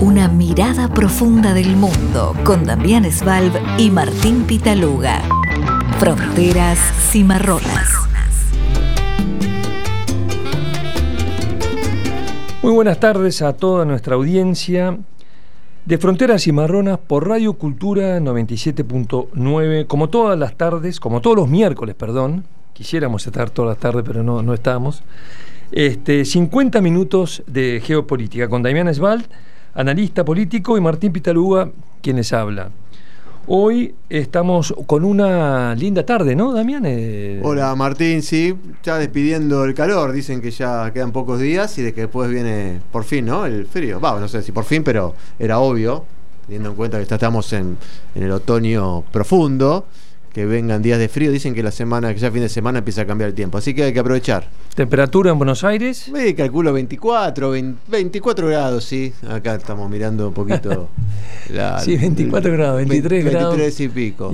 [0.00, 5.20] Una mirada profunda del mundo con Damián Svalb y Martín Pitaluga.
[5.98, 6.78] Fronteras
[7.10, 7.90] cimarronas.
[12.62, 14.96] Muy buenas tardes a toda nuestra audiencia
[15.84, 21.96] de Fronteras Cimarronas por Radio Cultura 97.9, como todas las tardes, como todos los miércoles,
[21.96, 25.02] perdón, quisiéramos estar todas las tardes, pero no, no estamos,
[25.72, 29.24] este, 50 minutos de geopolítica con Damián Svalb
[29.78, 31.70] analista político, y Martín Pitaluga,
[32.02, 32.68] quienes habla.
[33.46, 36.82] Hoy estamos con una linda tarde, ¿no, Damián?
[36.84, 41.82] Eh, Hola, Martín, sí, ya despidiendo el calor, dicen que ya quedan pocos días y
[41.82, 43.46] de que después viene por fin, ¿no?
[43.46, 44.00] El frío.
[44.00, 46.04] Va, no sé si por fin, pero era obvio,
[46.46, 47.78] teniendo en cuenta que estamos en,
[48.16, 49.86] en el otoño profundo
[50.32, 51.32] que vengan días de frío.
[51.32, 53.58] Dicen que la semana, que ya fin de semana empieza a cambiar el tiempo.
[53.58, 54.48] Así que hay que aprovechar.
[54.74, 56.10] ¿Temperatura en Buenos Aires?
[56.14, 57.52] Sí, calculo 24,
[57.88, 59.12] 24 grados, sí.
[59.28, 60.88] Acá estamos mirando un poquito.
[61.50, 63.56] la, sí, 24 grados, 23 grados.
[63.56, 64.32] 23 y pico.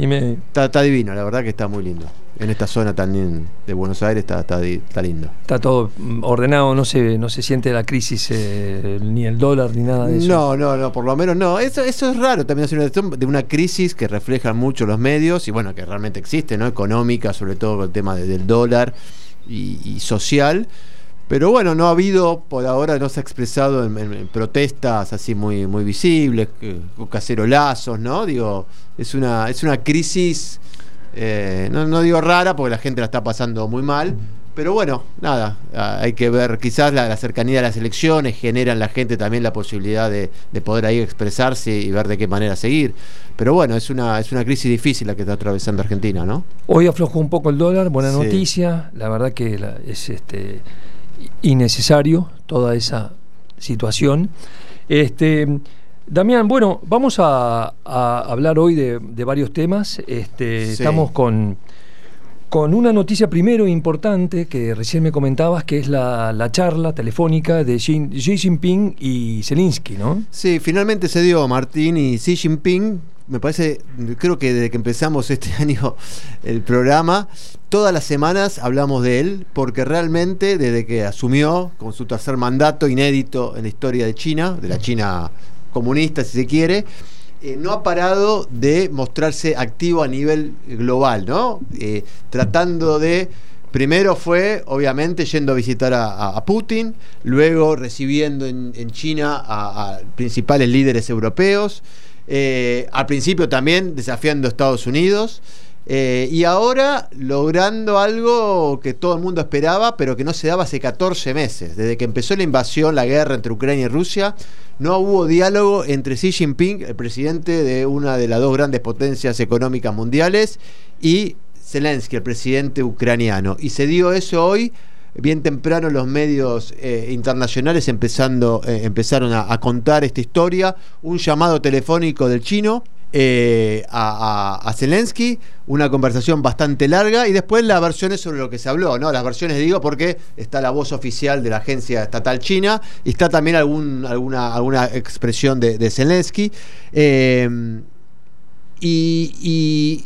[0.55, 2.07] está divino, la verdad que está muy lindo
[2.39, 5.29] en esta zona también de Buenos Aires está, está, lindo.
[5.43, 5.91] Está todo
[6.23, 10.19] ordenado, no se, no se siente la crisis eh, ni el dólar ni nada de
[10.19, 10.29] eso.
[10.29, 11.61] No, no, no, por lo menos no.
[11.61, 15.75] Eso, eso es raro también de una crisis que refleja mucho los medios y bueno,
[15.75, 16.67] que realmente existe, ¿no?
[16.67, 18.95] Económica, sobre todo con el tema del dólar
[19.49, 20.67] y, social.
[21.29, 25.67] Pero bueno, no ha habido, por ahora no se ha expresado en, protestas así muy,
[25.67, 26.49] muy visibles,
[26.97, 28.27] con cacerolazos, ¿no?
[28.27, 28.67] Digo,
[28.99, 30.61] es una, es una crisis
[31.17, 34.17] eh, no, digo rara porque la gente la está pasando muy mal.
[34.55, 38.87] Pero bueno, nada, hay que ver, quizás la, cercanía de las elecciones genera en la
[38.87, 40.31] gente también la posibilidad de,
[40.63, 42.95] poder ahí expresarse y ver de qué manera seguir.
[43.35, 46.45] Pero bueno, es una, es una crisis difícil la que está atravesando Argentina, ¿no?
[46.69, 50.61] Hoy aflojó un poco el dólar, buena noticia, la verdad que es este,
[51.43, 53.13] innecesario toda esa
[53.59, 54.31] situación.
[54.89, 55.49] Este,
[56.07, 60.01] Damián, bueno, vamos a, hablar hoy de, varios temas.
[60.07, 61.57] Este, Estamos con,
[62.51, 67.79] con una noticia primero importante que recién me comentabas, que es la, charla telefónica de
[67.79, 70.23] Xi, Jinping y Zelensky, ¿no?
[70.31, 73.01] Sí, finalmente se dio Martín y Xi Jinping.
[73.27, 73.81] Me parece,
[74.19, 75.97] creo que desde que empezamos este año
[76.43, 77.29] el programa,
[77.71, 82.89] todas las semanas hablamos de él, porque realmente desde que asumió con su tercer mandato
[82.89, 85.31] inédito en la historia de China, de la China
[85.75, 86.87] comunista, si se quiere,
[87.43, 91.61] eh, no ha parado de mostrarse activo a nivel global, ¿no?
[91.79, 93.29] Eh, tratando de.
[93.71, 101.11] Primero fue, obviamente, yendo a visitar a, Putin, luego recibiendo en, China a, principales líderes
[101.11, 101.83] europeos,
[102.29, 105.43] eh, al principio también desafiando a Estados Unidos.
[105.87, 110.81] Y ahora logrando algo que todo el mundo esperaba, pero que no se daba hace
[110.81, 111.77] 14 meses.
[111.77, 114.35] Desde que empezó la invasión, la guerra entre Ucrania y Rusia,
[114.79, 119.39] no hubo diálogo entre Xi Jinping, el presidente de una de las dos grandes potencias
[119.41, 120.59] económicas mundiales,
[121.01, 123.57] y Zelensky, el presidente ucraniano.
[123.61, 124.73] Y se dio eso hoy,
[125.15, 131.61] bien temprano los medios eh, internacionales empezando, eh, empezaron a contar esta historia, un llamado
[131.63, 132.83] telefónico del chino
[133.17, 135.39] eh, a, Zelensky,
[135.69, 139.13] una conversación bastante larga y después las versiones sobre lo que se habló, ¿no?
[139.13, 143.29] Las versiones digo porque está la voz oficial de la agencia estatal china y está
[143.29, 146.51] también algún, alguna, alguna expresión de, Zelensky.
[146.93, 147.49] Eh,
[148.81, 150.05] y,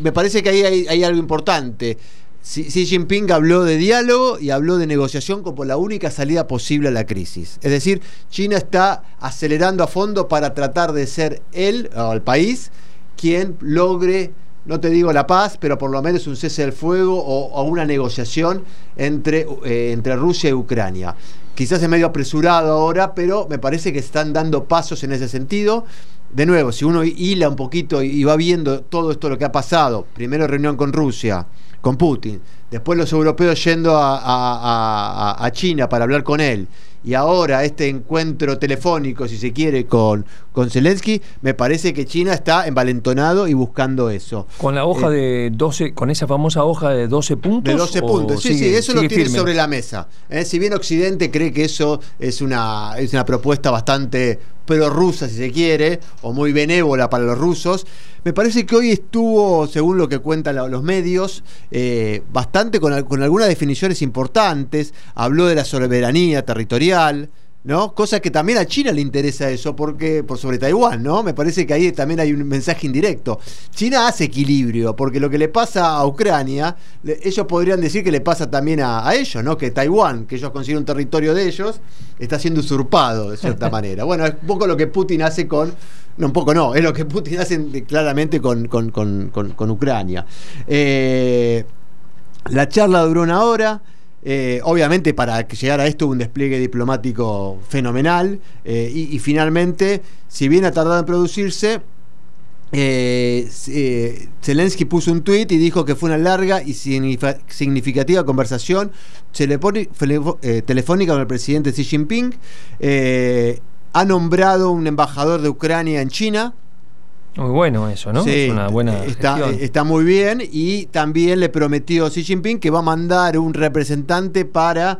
[0.00, 1.98] me parece que ahí hay algo importante.
[2.42, 6.92] Xi Jinping habló de diálogo y habló de negociación como la única salida posible a
[6.92, 7.58] la crisis.
[7.62, 8.00] Es decir,
[8.30, 12.70] China está acelerando a fondo para tratar de ser él, o el país,
[13.16, 14.32] quien logre,
[14.64, 17.84] no te digo la paz, pero por lo menos un cese del fuego o, una
[17.84, 18.64] negociación
[18.96, 21.14] entre, eh, entre Rusia y Ucrania.
[21.54, 25.84] Quizás es medio apresurado ahora, pero me parece que están dando pasos en ese sentido
[26.32, 29.52] de nuevo, si uno hila un poquito y va viendo todo esto lo que ha
[29.52, 31.46] pasado, primero reunión con Rusia,
[31.88, 32.38] con Putin,
[32.70, 36.68] después los europeos yendo a, China para hablar con él,
[37.04, 42.34] y ahora este encuentro telefónico, si se quiere, con, con Zelensky, me parece que China
[42.34, 44.46] está envalentonado y buscando eso.
[44.58, 47.72] Con la hoja eh, de 12, con esa famosa hoja de 12 puntos.
[47.72, 50.08] De 12 puntos, sí, sí, eso lo tiene sobre la mesa.
[50.28, 50.44] ¿eh?
[50.44, 55.50] Si bien Occidente cree que eso es una, es una propuesta bastante pro-rusa, si se
[55.50, 57.86] quiere, o muy benévola para los rusos,
[58.24, 63.22] me parece que hoy estuvo, según lo que cuentan los medios, eh, bastante con, con
[63.22, 64.92] algunas definiciones importantes.
[65.14, 67.30] Habló de la soberanía territorial,
[67.64, 67.92] ¿no?
[67.94, 71.22] Cosa que también a China le interesa eso, porque por sobre Taiwán, ¿no?
[71.22, 73.40] Me parece que ahí también hay un mensaje indirecto.
[73.74, 78.20] China hace equilibrio, porque lo que le pasa a Ucrania, ellos podrían decir que le
[78.20, 79.58] pasa también a, ellos, ¿no?
[79.58, 81.80] Que Taiwán, que ellos consiguen un territorio de ellos,
[82.18, 84.04] está siendo usurpado de cierta manera.
[84.04, 85.74] Bueno, es un poco lo que Putin hace con
[86.18, 90.26] no, un poco no, es lo que Putin hace claramente con, con, Ucrania.
[90.66, 91.64] Eh,
[92.50, 93.82] la charla duró una hora.
[94.24, 100.48] Eh, obviamente para llegar a esto hubo un despliegue diplomático fenomenal eh, y, finalmente, si
[100.48, 101.80] bien ha tardado en producirse,
[104.42, 108.90] Zelensky puso un tuit y dijo que fue una larga y significativa conversación
[109.32, 112.34] telefónica con el presidente Xi Jinping
[113.92, 116.54] ha nombrado un embajador de Ucrania en China.
[117.38, 118.26] Muy bueno eso, ¿no?
[118.26, 122.80] es una buena está, está, muy bien y también le prometió Xi Jinping que va
[122.80, 124.98] a mandar un representante para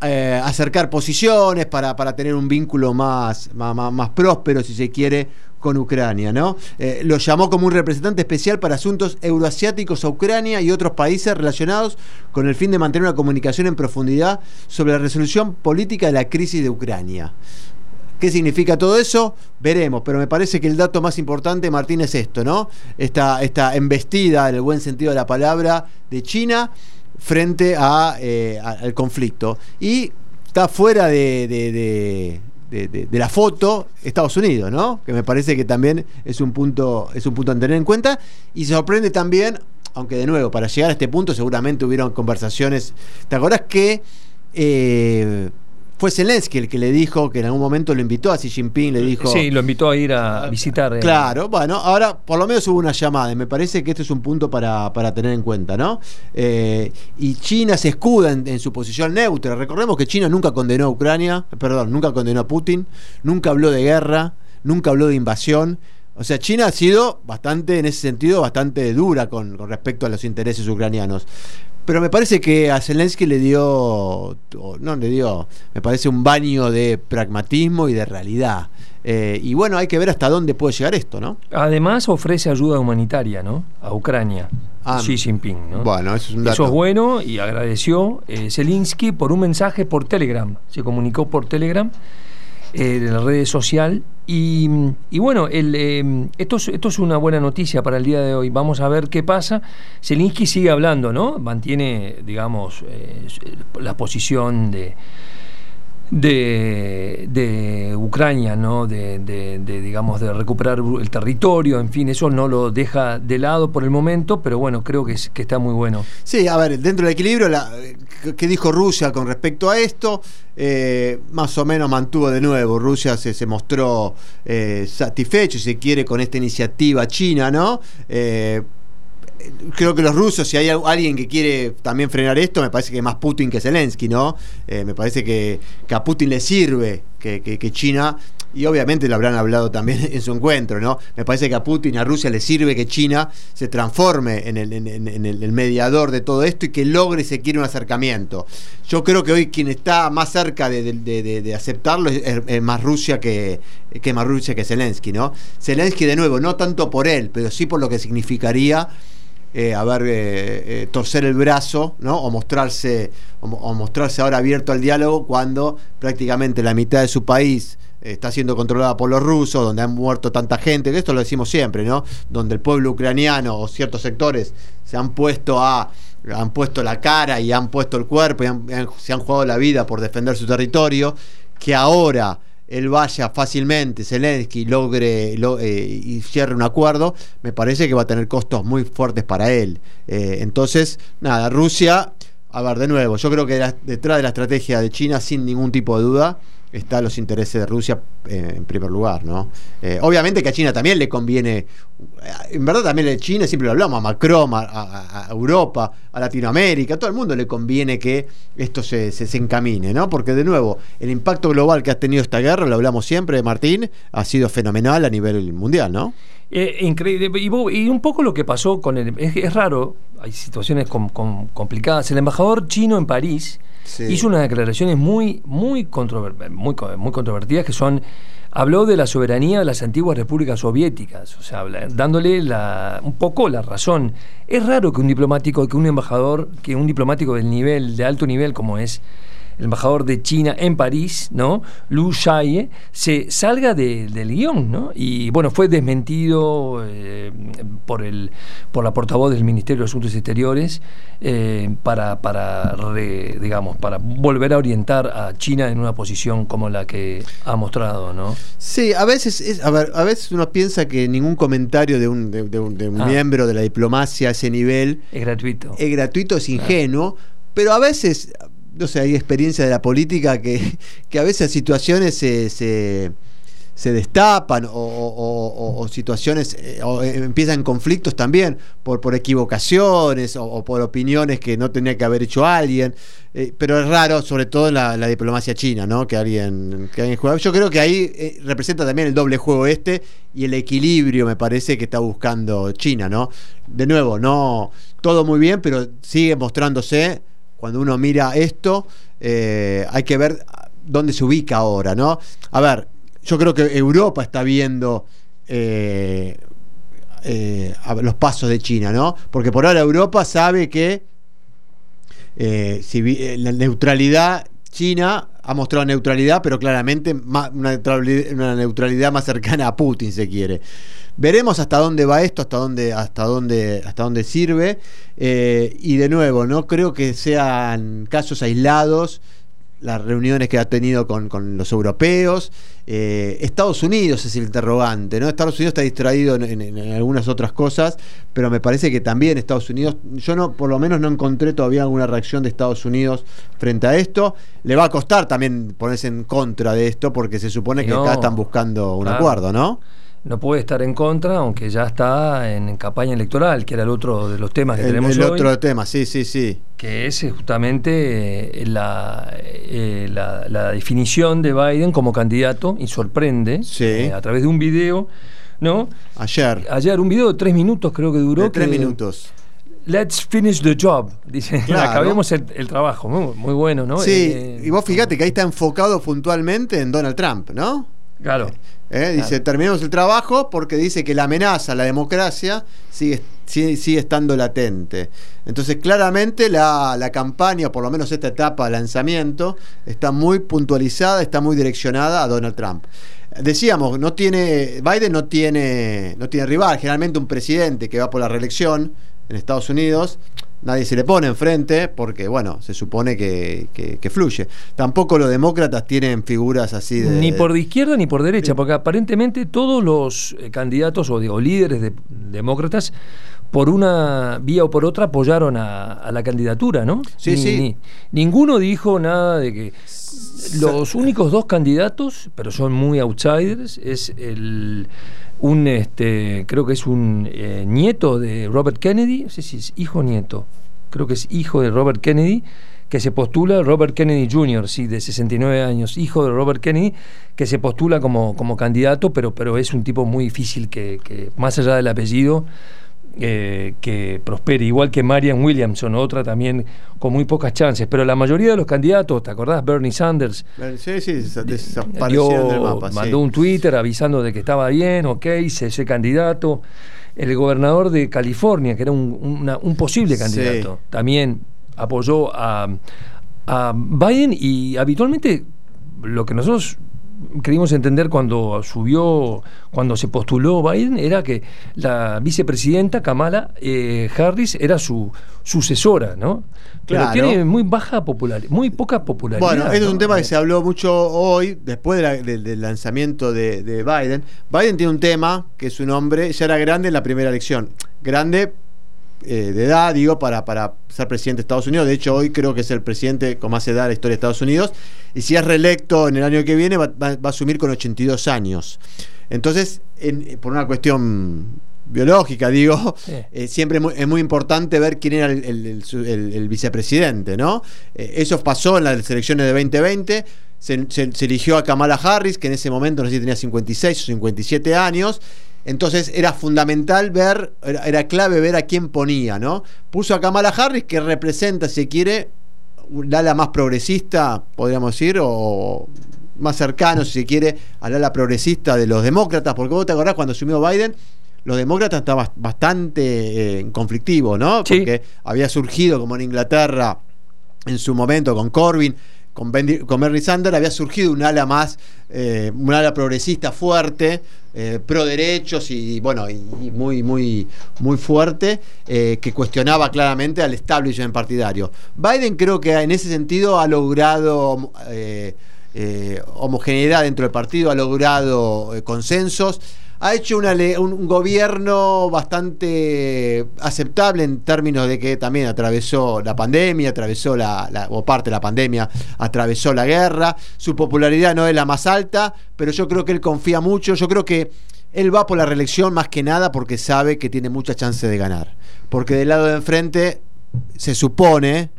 [0.00, 5.26] eh, acercar posiciones, para, para, tener un vínculo más, más, próspero, si se quiere,
[5.58, 6.56] con Ucrania, ¿no?
[6.78, 11.34] Eh, lo llamó como un representante especial para asuntos euroasiáticos a Ucrania y otros países
[11.36, 11.98] relacionados
[12.30, 16.28] con el fin de mantener una comunicación en profundidad sobre la resolución política de la
[16.28, 17.32] crisis de Ucrania.
[18.20, 19.34] ¿Qué significa todo eso?
[19.60, 22.70] Veremos, pero me parece que el dato más importante, Martín, es esto, ¿no?
[22.96, 26.70] Esta, esta embestida, en el buen sentido de la palabra, de China
[27.18, 29.58] frente a, eh, al conflicto.
[29.80, 30.12] Y
[30.46, 32.40] está fuera de,
[32.70, 35.00] de, la foto Estados Unidos, ¿no?
[35.04, 38.18] Que me parece que también es un punto, es un punto a tener en cuenta.
[38.54, 39.58] Y sorprende también,
[39.92, 42.94] aunque de nuevo, para llegar a este punto seguramente hubieron conversaciones.
[43.28, 44.02] ¿Te acordás que
[44.54, 45.50] eh,
[45.98, 48.92] fue Zelensky el que le dijo que en algún momento lo invitó a Xi Jinping,
[48.92, 49.28] le dijo.
[49.28, 50.94] Sí, lo invitó a ir a visitar.
[50.94, 51.00] Eh.
[51.00, 54.10] Claro, bueno, ahora por lo menos hubo una llamada y me parece que este es
[54.10, 56.00] un punto para, tener en cuenta, ¿no?
[56.34, 59.54] Eh, y China se escuda en, su posición neutra.
[59.54, 62.86] Recordemos que China nunca condenó a Ucrania, perdón, nunca condenó a Putin,
[63.22, 64.34] nunca habló de guerra,
[64.64, 65.78] nunca habló de invasión.
[66.14, 70.08] O sea, China ha sido bastante, en ese sentido, bastante dura con, con respecto a
[70.08, 71.26] los intereses ucranianos.
[71.86, 74.36] Pero me parece que a Zelensky le dio,
[74.80, 78.68] no le dio, me parece un baño de pragmatismo y de realidad.
[79.04, 81.36] Eh, y bueno, hay que ver hasta dónde puede llegar esto, ¿no?
[81.52, 83.62] Además ofrece ayuda humanitaria, ¿no?
[83.80, 84.48] A Ucrania.
[84.84, 85.84] Ah, Xi Jinping, ¿no?
[85.84, 86.54] Bueno, eso es un dato.
[86.54, 90.56] Eso es bueno y agradeció eh, Zelensky por un mensaje por Telegram.
[90.68, 91.88] Se comunicó por Telegram
[92.72, 94.02] eh, de la red social.
[94.28, 94.68] Y,
[95.12, 98.50] bueno, el, eh, esto, es, esto es una buena noticia para el día de hoy.
[98.50, 99.62] Vamos a ver qué pasa.
[100.02, 101.38] Zelinsky sigue hablando, ¿no?
[101.38, 103.26] Mantiene, digamos, eh,
[103.80, 104.96] la posición de
[106.10, 108.86] de, de Ucrania, ¿no?
[108.86, 109.18] De,
[109.64, 113.90] digamos, de recuperar el territorio, en fin, eso no lo deja de lado por el
[113.90, 116.04] momento, pero bueno, creo que, está muy bueno.
[116.24, 117.48] Sí, a ver, dentro del equilibrio,
[118.36, 120.22] ¿qué dijo Rusia con respecto a esto?
[120.58, 124.14] Eh, más o menos mantuvo de nuevo, Rusia se, se mostró
[124.44, 127.80] eh, satisfecho, si se quiere, con esta iniciativa china, ¿no?
[128.08, 128.62] Eh,
[129.74, 133.02] creo que los rusos, si hay alguien que quiere también frenar esto, me parece que
[133.02, 134.36] más Putin que Zelensky, ¿no?
[134.66, 135.60] Eh, me parece que,
[135.90, 138.16] a Putin le sirve que, China,
[138.54, 140.98] y obviamente lo habrán hablado también en su encuentro, ¿no?
[141.16, 145.52] Me parece que a Putin, a Rusia le sirve que China se transforme en el,
[145.52, 148.46] mediador de todo esto y que logre, se quiere, un acercamiento.
[148.88, 153.60] Yo creo que hoy quien está más cerca de, aceptarlo es, más Rusia que,
[154.00, 155.32] que más Rusia que Zelensky, ¿no?
[155.60, 158.88] Zelensky, de nuevo, no tanto por él, pero sí por lo que significaría
[159.58, 162.18] eh, eh, eh, torcer el brazo, ¿no?
[162.18, 163.10] O mostrarse,
[163.40, 168.54] o, mostrarse ahora abierto al diálogo cuando prácticamente la mitad de su país está siendo
[168.54, 172.04] controlada por los rusos, donde han muerto tanta gente, esto lo decimos siempre, ¿no?
[172.28, 174.52] Donde el pueblo ucraniano o ciertos sectores
[174.84, 175.90] se han puesto a
[176.34, 178.48] han puesto la cara y han puesto el cuerpo y
[178.98, 181.16] se han jugado la vida por defender su territorio,
[181.58, 187.94] que ahora él vaya fácilmente, Zelensky logre eh, y cierre un acuerdo, me parece que
[187.94, 189.80] va a tener costos muy fuertes para él.
[190.08, 192.12] Eh, entonces, nada, Rusia,
[192.50, 195.70] a ver, de nuevo, yo creo que detrás de la estrategia de China, sin ningún
[195.70, 196.38] tipo de duda,
[196.72, 199.50] están los intereses de Rusia eh, en primer lugar, ¿no?
[199.80, 201.66] Eh, obviamente que a China también le conviene, eh,
[202.50, 206.96] en verdad también a China, siempre lo hablamos, a Macron, a, Europa, a Latinoamérica, a
[206.98, 210.10] todo el mundo le conviene que esto se, se, encamine, ¿no?
[210.10, 213.90] Porque de nuevo, el impacto global que ha tenido esta guerra, lo hablamos siempre, Martín,
[214.12, 216.14] ha sido fenomenal a nivel mundial, ¿no?
[216.48, 217.28] increíble.
[217.40, 219.14] Y, un poco lo que pasó con el...
[219.18, 222.08] Es, raro, hay situaciones complicadas.
[222.12, 223.58] El embajador chino en París
[224.00, 225.86] hizo unas declaraciones muy, muy,
[226.50, 228.02] muy, muy controvertidas que son
[228.56, 233.50] habló de la soberanía de las antiguas repúblicas soviéticas, o sea, dándole la, un poco
[233.50, 234.14] la razón.
[234.48, 238.26] Es raro que un diplomático, que un embajador, que un diplomático del nivel, de alto
[238.26, 239.02] nivel como es
[239.58, 241.62] el embajador de China en París, ¿no?
[241.88, 244.90] Lu Shaye, se salga del guion, ¿no?
[244.94, 247.32] Y bueno, fue desmentido eh,
[247.86, 248.30] por, el,
[248.72, 250.82] por la portavoz del Ministerio de Asuntos Exteriores
[251.20, 252.76] eh, para, para
[253.40, 258.12] digamos, para volver a orientar a China en una posición como la que ha mostrado,
[258.12, 258.36] ¿no?
[258.58, 262.30] Sí, a veces, es, a, ver, a veces uno piensa que ningún comentario de un,
[262.30, 263.06] de, un, ah.
[263.06, 265.74] miembro de la diplomacia a ese nivel es gratuito.
[265.78, 267.16] Es gratuito, es ingenuo,
[267.54, 268.32] pero a veces
[268.78, 270.78] no sé, hay experiencia de la política que,
[271.08, 273.12] que a veces situaciones se, se,
[273.76, 280.80] se destapan o, situaciones eh, o eh, empiezan conflictos también por, por equivocaciones o, por
[280.80, 282.94] opiniones que no tenía que haber hecho alguien.
[283.34, 286.06] Eh, pero es raro, sobre todo en la, diplomacia china, ¿no?
[286.06, 287.36] Que alguien, que alguien juega.
[287.36, 290.02] Yo creo que ahí representa también el doble juego este
[290.34, 293.28] y el equilibrio, me parece, que está buscando China, ¿no?
[293.66, 294.70] De nuevo, no
[295.02, 297.20] todo muy bien, pero sigue mostrándose
[297.56, 298.86] cuando uno mira esto,
[299.20, 300.44] eh, hay que ver
[300.84, 302.18] dónde se ubica ahora, ¿no?
[302.50, 302.88] A ver,
[303.22, 305.06] yo creo que Europa está viendo
[305.48, 306.36] eh,
[307.24, 309.16] eh, los pasos de China, ¿no?
[309.30, 311.04] Porque por ahora Europa sabe que
[312.36, 314.46] la neutralidad
[314.76, 320.60] China ha mostrado neutralidad, pero claramente una, neutralidad, más cercana a Putin, se quiere.
[321.16, 324.78] Veremos hasta dónde va esto, hasta dónde, hasta dónde, hasta dónde sirve.
[325.16, 329.22] Eh, y de nuevo, no creo que sean casos aislados
[329.80, 332.50] las reuniones que ha tenido con, los europeos.
[332.86, 335.28] Eh, Estados Unidos es el interrogante, ¿no?
[335.28, 337.96] Estados Unidos está distraído en, algunas otras cosas,
[338.32, 341.82] pero me parece que también Estados Unidos, yo no, por lo menos no encontré todavía
[341.82, 343.24] alguna reacción de Estados Unidos
[343.58, 344.34] frente a esto.
[344.62, 348.14] Le va a costar también ponerse en contra de esto, porque se supone que acá
[348.14, 349.80] están buscando un acuerdo, ¿no?
[350.24, 354.28] No puede estar en contra, aunque ya está en, campaña electoral, que era el otro
[354.28, 355.22] de los temas que tenemos hoy.
[355.22, 356.60] El otro tema, sí, sí, sí.
[356.76, 363.60] Que es justamente eh, la, eh, la, la, definición de Biden como candidato, y sorprende,
[363.80, 365.06] eh, a través de un video,
[365.60, 365.88] ¿no?
[366.16, 366.66] Ayer.
[366.70, 368.42] Ayer, un video de tres minutos creo que duró.
[368.42, 369.30] De tres minutos.
[369.86, 371.62] Let's finish the job, dice.
[371.76, 373.98] Acabemos el, trabajo, muy, bueno, ¿no?
[373.98, 377.95] Sí, y vos fíjate que ahí está enfocado puntualmente en Donald Trump, ¿no?
[378.22, 378.50] Claro.
[378.88, 379.14] ¿Eh?
[379.16, 384.36] Dice, terminemos el trabajo porque dice que la amenaza a la democracia sigue, sigue, estando
[384.36, 385.10] latente.
[385.44, 389.56] Entonces, claramente la, la, campaña, por lo menos esta etapa de lanzamiento,
[389.86, 392.84] está muy puntualizada, está muy direccionada a Donald Trump.
[393.40, 396.78] Decíamos, no tiene, Biden no tiene, no tiene rival.
[396.78, 398.94] Generalmente un presidente que va por la reelección
[399.28, 400.18] en Estados Unidos
[400.62, 404.48] nadie se le pone enfrente porque, bueno, se supone que, fluye.
[404.74, 407.10] Tampoco los demócratas tienen figuras así de...
[407.20, 411.80] Ni por de izquierda ni por derecha, porque aparentemente todos los eh, candidatos o, líderes
[411.80, 412.92] de, demócratas,
[413.50, 417.02] por una vía o por otra, apoyaron a, la candidatura, ¿no?
[417.16, 417.76] Sí, sí.
[418.12, 419.72] ninguno dijo nada de que...
[420.60, 424.88] Los únicos dos candidatos, pero son muy outsiders, es el
[425.40, 429.72] un este creo que es un eh, nieto de Robert Kennedy, no sé si es
[429.76, 430.46] hijo o nieto,
[430.90, 432.42] creo que es hijo de Robert Kennedy,
[432.88, 436.94] que se postula, Robert Kennedy Jr., sí, de 69 años, hijo de Robert Kennedy,
[437.34, 441.30] que se postula como, como candidato, pero, pero es un tipo muy difícil que, que
[441.36, 442.44] más allá del apellido,
[443.18, 446.64] eh, que prospere, igual que Marian Williamson, otra también
[446.98, 447.86] con muy pocas chances.
[447.86, 449.64] Pero la mayoría de los candidatos, ¿te acordás?
[449.64, 450.44] Bernie Sanders.
[450.76, 451.12] Sí, sí,
[451.44, 452.90] desapareció del mapa.
[452.90, 456.60] Mandó un Twitter avisando de que estaba bien, ok, ese candidato.
[457.14, 461.40] El gobernador de California, que era un, posible candidato, también
[461.76, 462.68] apoyó a,
[463.46, 465.44] a Biden y habitualmente
[466.02, 466.76] lo que nosotros
[467.42, 471.42] creímos entender cuando subió, cuando se postuló Biden, era que
[471.74, 475.10] la vicepresidenta Kamala eh, Harris era su
[475.42, 476.44] sucesora, ¿no?
[476.86, 479.46] Pero tiene muy baja popularidad, muy poca popularidad.
[479.46, 483.82] Bueno, este es un tema que se habló mucho hoy, después del lanzamiento de, de
[483.82, 484.22] Biden.
[484.50, 487.70] Biden tiene un tema, que su nombre ya era grande en la primera elección.
[488.02, 488.52] Grande
[489.24, 491.86] eh, de edad, digo, para, para ser presidente de Estados Unidos.
[491.86, 494.16] De hecho, hoy creo que es el presidente con más edad de la historia de
[494.16, 494.72] Estados Unidos.
[495.14, 498.78] Y si es reelecto en el año que viene, va, a asumir con 82 años.
[499.30, 499.80] Entonces,
[500.40, 502.94] por una cuestión biológica, digo,
[503.32, 507.62] eh, siempre es muy, importante ver quién era el, vicepresidente, ¿no?
[507.94, 510.24] Eh, eso pasó en las elecciones de 2020.
[510.58, 514.02] Se, se, eligió a Kamala Harris, que en ese momento no sé si tenía 56
[514.02, 515.20] o 57 años,
[515.66, 519.64] entonces era fundamental ver, era, clave ver a quién ponía, ¿no?
[519.90, 522.30] Puso a Kamala Harris, que representa, si quiere,
[522.90, 525.88] la ala más progresista, podríamos decir, o
[526.38, 530.14] más cercano, si se quiere, al ala progresista de los demócratas, porque vos te acordás
[530.14, 530.94] cuando asumió Biden,
[531.42, 534.62] los demócratas estaban bastante eh, conflictivos, ¿no?
[534.62, 537.00] Porque había surgido, como en Inglaterra,
[537.66, 538.94] en su momento con Corbyn,
[539.36, 541.78] con, Bernie Sanders había surgido un ala más,
[542.08, 544.22] eh, un ala progresista fuerte,
[544.54, 546.36] eh, pro derechos y, bueno, y,
[546.72, 547.46] muy, muy,
[547.80, 551.70] muy fuerte, eh, que cuestionaba claramente al establishment partidario.
[551.96, 554.72] Biden creo que en ese sentido ha logrado
[556.36, 559.60] homogeneidad dentro del partido, ha logrado consensos
[560.00, 566.90] ha hecho una un gobierno bastante aceptable en términos de que también atravesó la pandemia,
[566.90, 568.88] atravesó la, o parte de la pandemia,
[569.18, 570.36] atravesó la guerra.
[570.56, 573.94] Su popularidad no es la más alta, pero yo creo que él confía mucho.
[573.94, 574.50] Yo creo que
[574.92, 578.18] él va por la reelección más que nada porque sabe que tiene mucha chance de
[578.18, 578.54] ganar.
[578.88, 580.20] Porque del lado de enfrente
[580.76, 581.70] se supone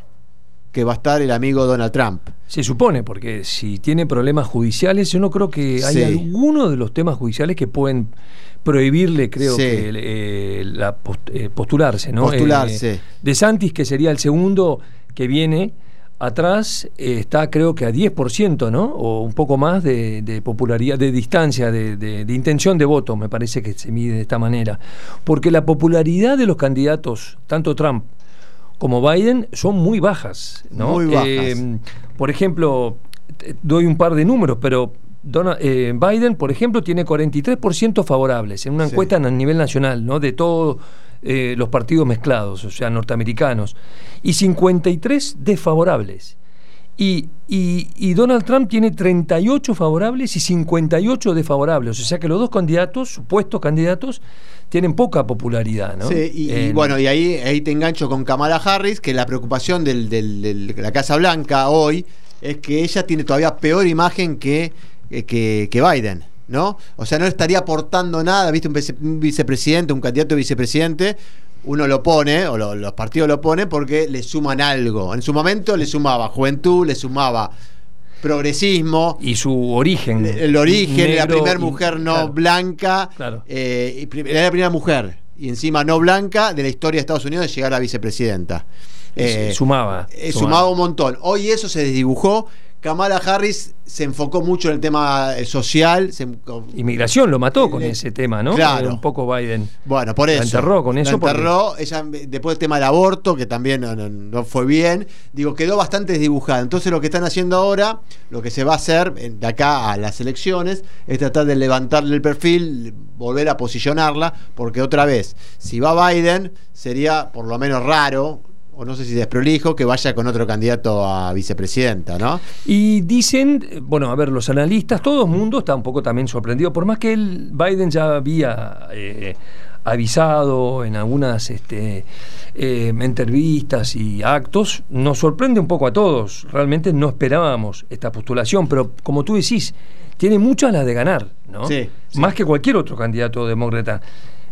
[0.78, 2.22] que va a estar el amigo Donald Trump.
[2.46, 6.94] Se supone, porque si tiene problemas judiciales, yo no creo que haya alguno de los
[6.94, 8.10] temas judiciales que pueden
[8.62, 10.96] prohibirle, creo que, eh, la
[11.34, 12.26] eh, postularse, ¿no?
[12.26, 12.94] Postularse.
[12.94, 14.80] Eh, de Santis, que sería el segundo
[15.16, 15.74] que viene
[16.20, 18.86] atrás, está creo que a 10%, ¿no?
[18.86, 23.64] O un poco más de, popularidad, de distancia, de, de, intención de voto, me parece
[23.64, 24.80] que se mide de esta manera.
[25.24, 28.04] Porque la popularidad de los candidatos, tanto Trump
[28.78, 30.66] como Biden son muy bajas.
[30.72, 30.94] ¿no?
[30.94, 31.28] Muy bajas.
[31.28, 31.78] Eh,
[32.18, 32.98] por ejemplo,
[33.62, 34.94] doy un par de números, pero
[35.60, 40.20] eh, Biden, por ejemplo, tiene 43% favorables en una encuesta a nivel nacional, ¿no?
[40.20, 40.78] De todos
[41.22, 43.76] eh, los partidos mezclados, o sea, norteamericanos,
[44.24, 46.38] y 53 desfavorables.
[47.00, 52.00] Y, y, Donald Trump tiene 38 favorables y 58 desfavorables.
[52.00, 54.20] O sea que los dos candidatos, supuestos candidatos,
[54.70, 56.10] tienen poca popularidad, ¿no?
[56.10, 60.74] Sí, y, bueno, y ahí, ahí te engancho con Kamala Harris, que la preocupación de
[60.76, 62.04] la Casa Blanca hoy
[62.42, 64.74] es que ella tiene todavía peor imagen que,
[65.10, 66.24] eh, que, Biden.
[66.48, 66.78] ¿No?
[66.96, 68.70] O sea, no estaría aportando nada, ¿viste?
[68.70, 71.18] Un, vicepresidente, un candidato a vicepresidente,
[71.68, 75.14] uno lo pone, o los partidos lo ponen porque le suman algo.
[75.14, 77.52] En su momento le sumaba juventud, le sumaba
[78.22, 79.18] progresismo.
[79.22, 80.26] Y su origen.
[80.26, 83.10] El, origen, la primera mujer no blanca.
[83.48, 87.48] Eh, era la primera mujer, y encima no blanca, de la historia de Estados Unidos
[87.48, 88.66] de llegar a vicepresidenta.
[89.18, 90.70] Eh, sumaba, eh, sumaba.
[90.70, 91.18] un montón.
[91.22, 92.48] Hoy eso se desdibujó
[92.80, 96.12] Kamala Harris se enfocó mucho en el tema eh, social.
[96.76, 98.54] Inmigración lo mató con ese tema, ¿no?
[98.54, 98.90] Claro.
[98.90, 99.68] Un poco Biden.
[99.86, 100.40] Bueno, por eso.
[100.40, 101.12] La enterró con eso.
[101.12, 101.76] La enterró.
[101.78, 105.08] Ella, después del tema del aborto, que también no, fue bien.
[105.34, 106.60] Digo, quedó bastante desdibujada.
[106.60, 109.98] Entonces, lo que están haciendo ahora, lo que se va a hacer de acá a
[109.98, 115.80] las elecciones, es tratar de levantarle el perfil, volver a posicionarla, porque otra vez, si
[115.80, 118.42] va Biden, sería por lo menos raro
[118.78, 122.40] o no sé si desprolijo, que vaya con otro candidato a vicepresidenta, ¿no?
[122.66, 126.72] Y dicen, bueno, a ver, los analistas, todo el mundo está un poco también sorprendido,
[126.72, 129.36] por más que el Biden ya había eh,
[129.84, 132.06] avisado en algunas este,
[132.54, 136.46] eh, entrevistas y actos, nos sorprende un poco a todos.
[136.52, 139.74] Realmente no esperábamos esta postulación, pero como tú decís,
[140.18, 141.68] tiene muchas las de ganar, ¿no?
[141.68, 141.90] sí.
[142.16, 144.02] Más que cualquier otro candidato demócrata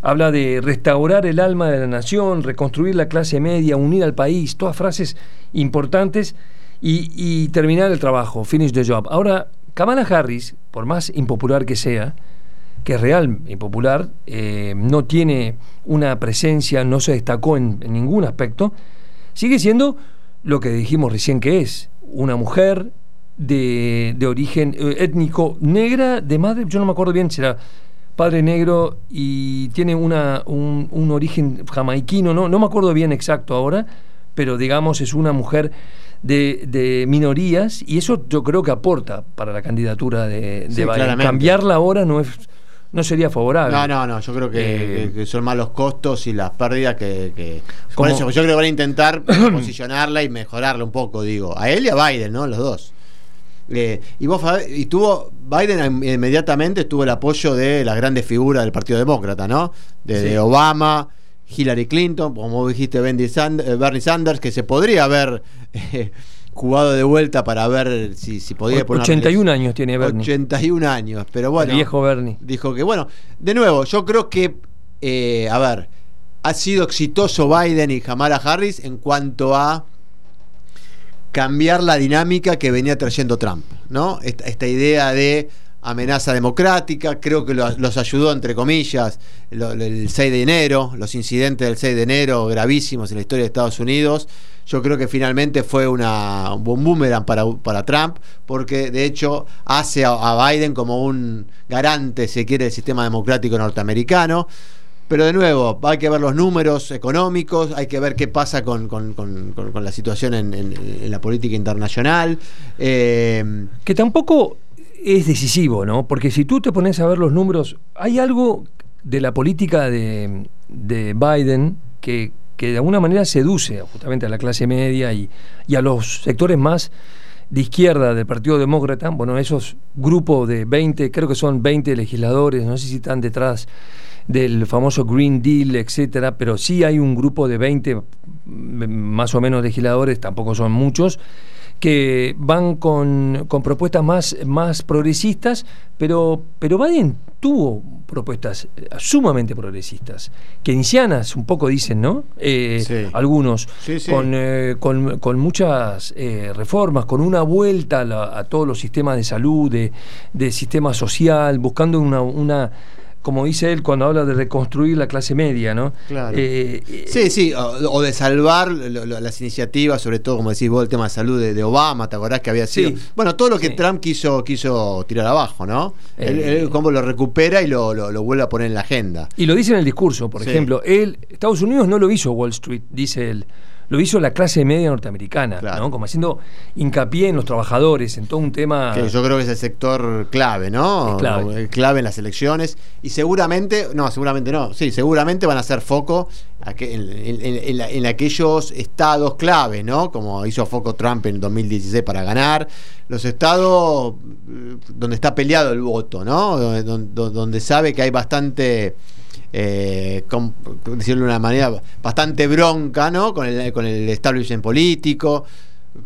[0.06, 4.56] habla de restaurar el alma de la nación, reconstruir la clase media, unir al país,
[4.56, 5.18] todas frases
[5.52, 6.36] importantes
[6.80, 9.08] y, terminar el trabajo, finish the job.
[9.10, 12.14] Ahora, Kamala Harris, por más impopular que sea,
[12.84, 18.74] que es real impopular, eh, no tiene una presencia, no se destacó en, ningún aspecto,
[19.34, 19.98] sigue siendo
[20.44, 22.92] lo que dijimos recién que es, una mujer
[23.38, 27.58] de, de origen eh, étnico negra, de madre, yo no me acuerdo bien si era
[28.16, 32.50] padre negro y tiene una, un, origen jamaiquino, ¿no?
[32.50, 33.86] no me acuerdo bien exacto ahora,
[34.34, 35.72] pero digamos es una mujer
[36.24, 41.18] de, minorías y eso yo creo que aporta para la candidatura de, Biden.
[41.18, 42.30] Cambiarla ahora no es
[42.96, 43.76] no sería favorable.
[43.76, 47.34] No, no, no, yo creo que, eh, son más los costos y las pérdidas que...
[47.36, 47.62] que...
[47.94, 51.70] Por eso yo creo que van a intentar posicionarla y mejorarla un poco, digo, a
[51.70, 52.48] él y a Biden, ¿no?
[52.48, 52.94] Los dos.
[53.70, 58.72] Eh, y vos y tuvo Biden inmediatamente tuvo el apoyo de las grandes figuras del
[58.72, 59.72] Partido Demócrata, ¿no?
[60.04, 61.10] De, Obama,
[61.48, 65.42] Hillary Clinton, como dijiste Bernie Sanders, que se podría haber
[65.74, 66.12] eh,
[66.54, 70.22] jugado de vuelta para ver si, si podía poner 81 años tiene Bernie.
[70.22, 71.72] 81 años, pero bueno.
[71.72, 72.38] El viejo Bernie.
[72.42, 73.08] Dijo que, bueno,
[73.40, 74.56] de nuevo, yo creo que,
[75.02, 75.90] eh, a ver,
[76.44, 79.86] ha sido exitoso Biden y Kamala Harris en cuanto a
[81.36, 84.20] cambiar la dinámica que venía trayendo Trump, ¿no?
[84.24, 85.50] Esta, idea de
[85.82, 89.20] amenaza democrática, creo que los ayudó, entre comillas,
[89.52, 93.48] el 6 de enero, los incidentes del 6 de enero gravísimos en la historia de
[93.48, 94.30] Estados Unidos.
[94.66, 100.06] Yo creo que finalmente fue una, un boomerang para, para Trump, porque de hecho hace
[100.06, 104.48] a, Biden como un garante, si quiere, del sistema democrático norteamericano.
[105.08, 108.88] Pero de nuevo, hay que ver los números económicos, hay que ver qué pasa con,
[108.88, 112.40] con- con- la situación en la política internacional.
[112.80, 114.58] Eh, Que tampoco
[115.04, 116.08] es decisivo, ¿no?
[116.08, 118.64] Porque si tú te pones a ver los números, hay algo
[119.04, 124.40] de la política de, de Biden que, que de alguna manera seduce justamente a la
[124.40, 125.30] clase media y,
[125.68, 126.92] y a los sectores más
[127.50, 132.66] de izquierda del Partido Demócrata, bueno, esos grupos de 20, creo que son 20 legisladores,
[132.66, 133.68] no sé si están detrás
[134.28, 139.42] del famoso Green Deal, etcétera, pero sí hay un grupo de 20 mm, más o
[139.42, 141.20] menos legisladores, tampoco son muchos,
[141.80, 145.66] que van con, con propuestas más, más progresistas,
[145.98, 150.32] pero, pero Biden tuvo propuestas eh, sumamente progresistas,
[150.64, 152.24] keynesianas, un poco dicen, ¿no?
[152.38, 153.10] Eh, Sí.
[153.14, 154.12] Algunos, Sí, sí.
[154.12, 158.80] Con, eh, con, con muchas eh, reformas, con una vuelta a, la- a todos los
[158.80, 159.92] sistemas de salud, de,
[160.34, 162.72] de sistema social, buscando una, una,
[163.26, 165.94] como dice él cuando habla de reconstruir la clase media, ¿no?
[166.08, 166.38] Claro.
[166.38, 170.52] Eh, eh, Sí, sí, o, o de salvar lo- lo- las iniciativas, sobre todo, como
[170.52, 172.92] decís vos, el tema de salud de, de Obama, ¿te acordás que había sido?
[172.92, 172.98] Sí.
[173.16, 173.76] Bueno, todo lo que Sí.
[173.76, 175.96] Trump quiso, quiso tirar abajo, ¿no?
[176.18, 176.60] él, Eh.
[176.62, 179.28] él como lo recupera y lo, lo- lo vuelve a poner en la agenda.
[179.36, 180.52] Y lo dice en el discurso, por Sí.
[180.52, 183.46] ejemplo, él, Estados Unidos no lo hizo Wall Street, dice él,
[183.90, 185.84] lo hizo la clase media norteamericana, Claro.
[185.84, 185.92] ¿no?
[185.92, 186.40] Como haciendo
[186.76, 188.94] hincapié en los trabajadores, en todo un tema.
[188.94, 191.18] Que yo creo que es el sector clave, ¿no?
[191.58, 192.00] Es clave.
[192.00, 192.78] En las elecciones.
[193.02, 196.30] Y seguramente, no, seguramente no, sí, seguramente van a hacer foco
[196.66, 200.12] en, en- en- en la- en aquellos estados clave, ¿no?
[200.12, 202.68] Como hizo foco Trump en 2016 para ganar.
[203.08, 204.16] Los estados
[204.50, 206.58] eh, donde está peleado el voto, ¿no?
[206.58, 208.96] Donde sabe que hay bastante.
[209.54, 210.54] Eh, com-
[210.98, 213.34] decirlo de una manera bastante bronca, ¿no?
[213.34, 215.46] Con el, con el establishment político,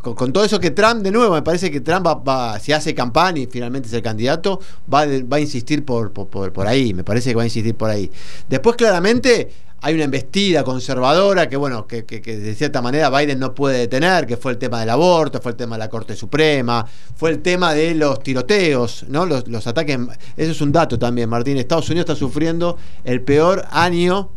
[0.01, 2.71] con, con todo eso que Trump, de nuevo, me parece que Trump va, va- si
[2.73, 4.59] hace campaña y finalmente es el candidato,
[4.93, 8.11] va, va a insistir por- por ahí, me parece que va a insistir por ahí.
[8.47, 9.49] Después, claramente,
[9.81, 14.25] hay una embestida conservadora que, bueno, que, que- de cierta manera Biden no puede detener,
[14.25, 17.39] que fue el tema del aborto, fue el tema de la Corte Suprema, fue el
[17.41, 19.25] tema de los tiroteos, ¿no?
[19.25, 19.97] Los, los ataques,
[20.37, 21.57] eso es un dato también, Martín.
[21.57, 24.29] Estados Unidos está sufriendo el peor año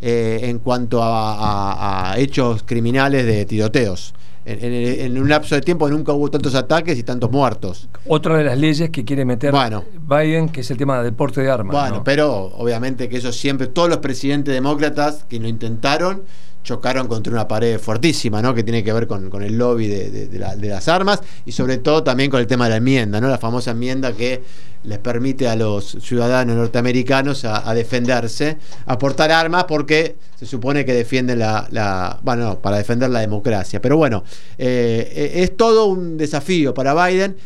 [0.00, 4.14] eh, en cuanto a hechos criminales de tiroteos.
[4.48, 7.88] En, en- en un lapso de tiempo nunca hubo tantos ataques y tantos muertos.
[8.06, 9.84] Otra de las leyes que quiere meter Bueno.
[10.08, 11.72] Biden, que es el tema del porte de armas.
[11.74, 12.04] Bueno, ¿no?
[12.04, 16.22] pero obviamente que eso siempre, todos los presidentes demócratas que lo intentaron,
[16.62, 18.54] chocaron contra una pared fuertísima, ¿no?
[18.54, 21.52] Que tiene que ver con, el lobby de, de- de la- de las armas y
[21.52, 23.28] sobre todo también con el tema de la enmienda, ¿no?
[23.28, 24.42] La famosa enmienda que
[24.84, 30.92] les permite a los ciudadanos norteamericanos a, defenderse, a portar armas porque se supone que
[30.94, 33.80] defienden la, bueno, no, para defender la democracia.
[33.82, 34.22] Pero bueno,
[34.56, 37.36] eh, eh, es todo un desafío para Biden.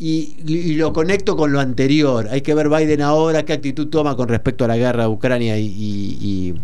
[0.00, 2.28] Y, lo conecto con lo anterior.
[2.30, 5.58] Hay que ver Biden ahora, qué actitud toma con respecto a la guerra de Ucrania
[5.58, 6.54] y-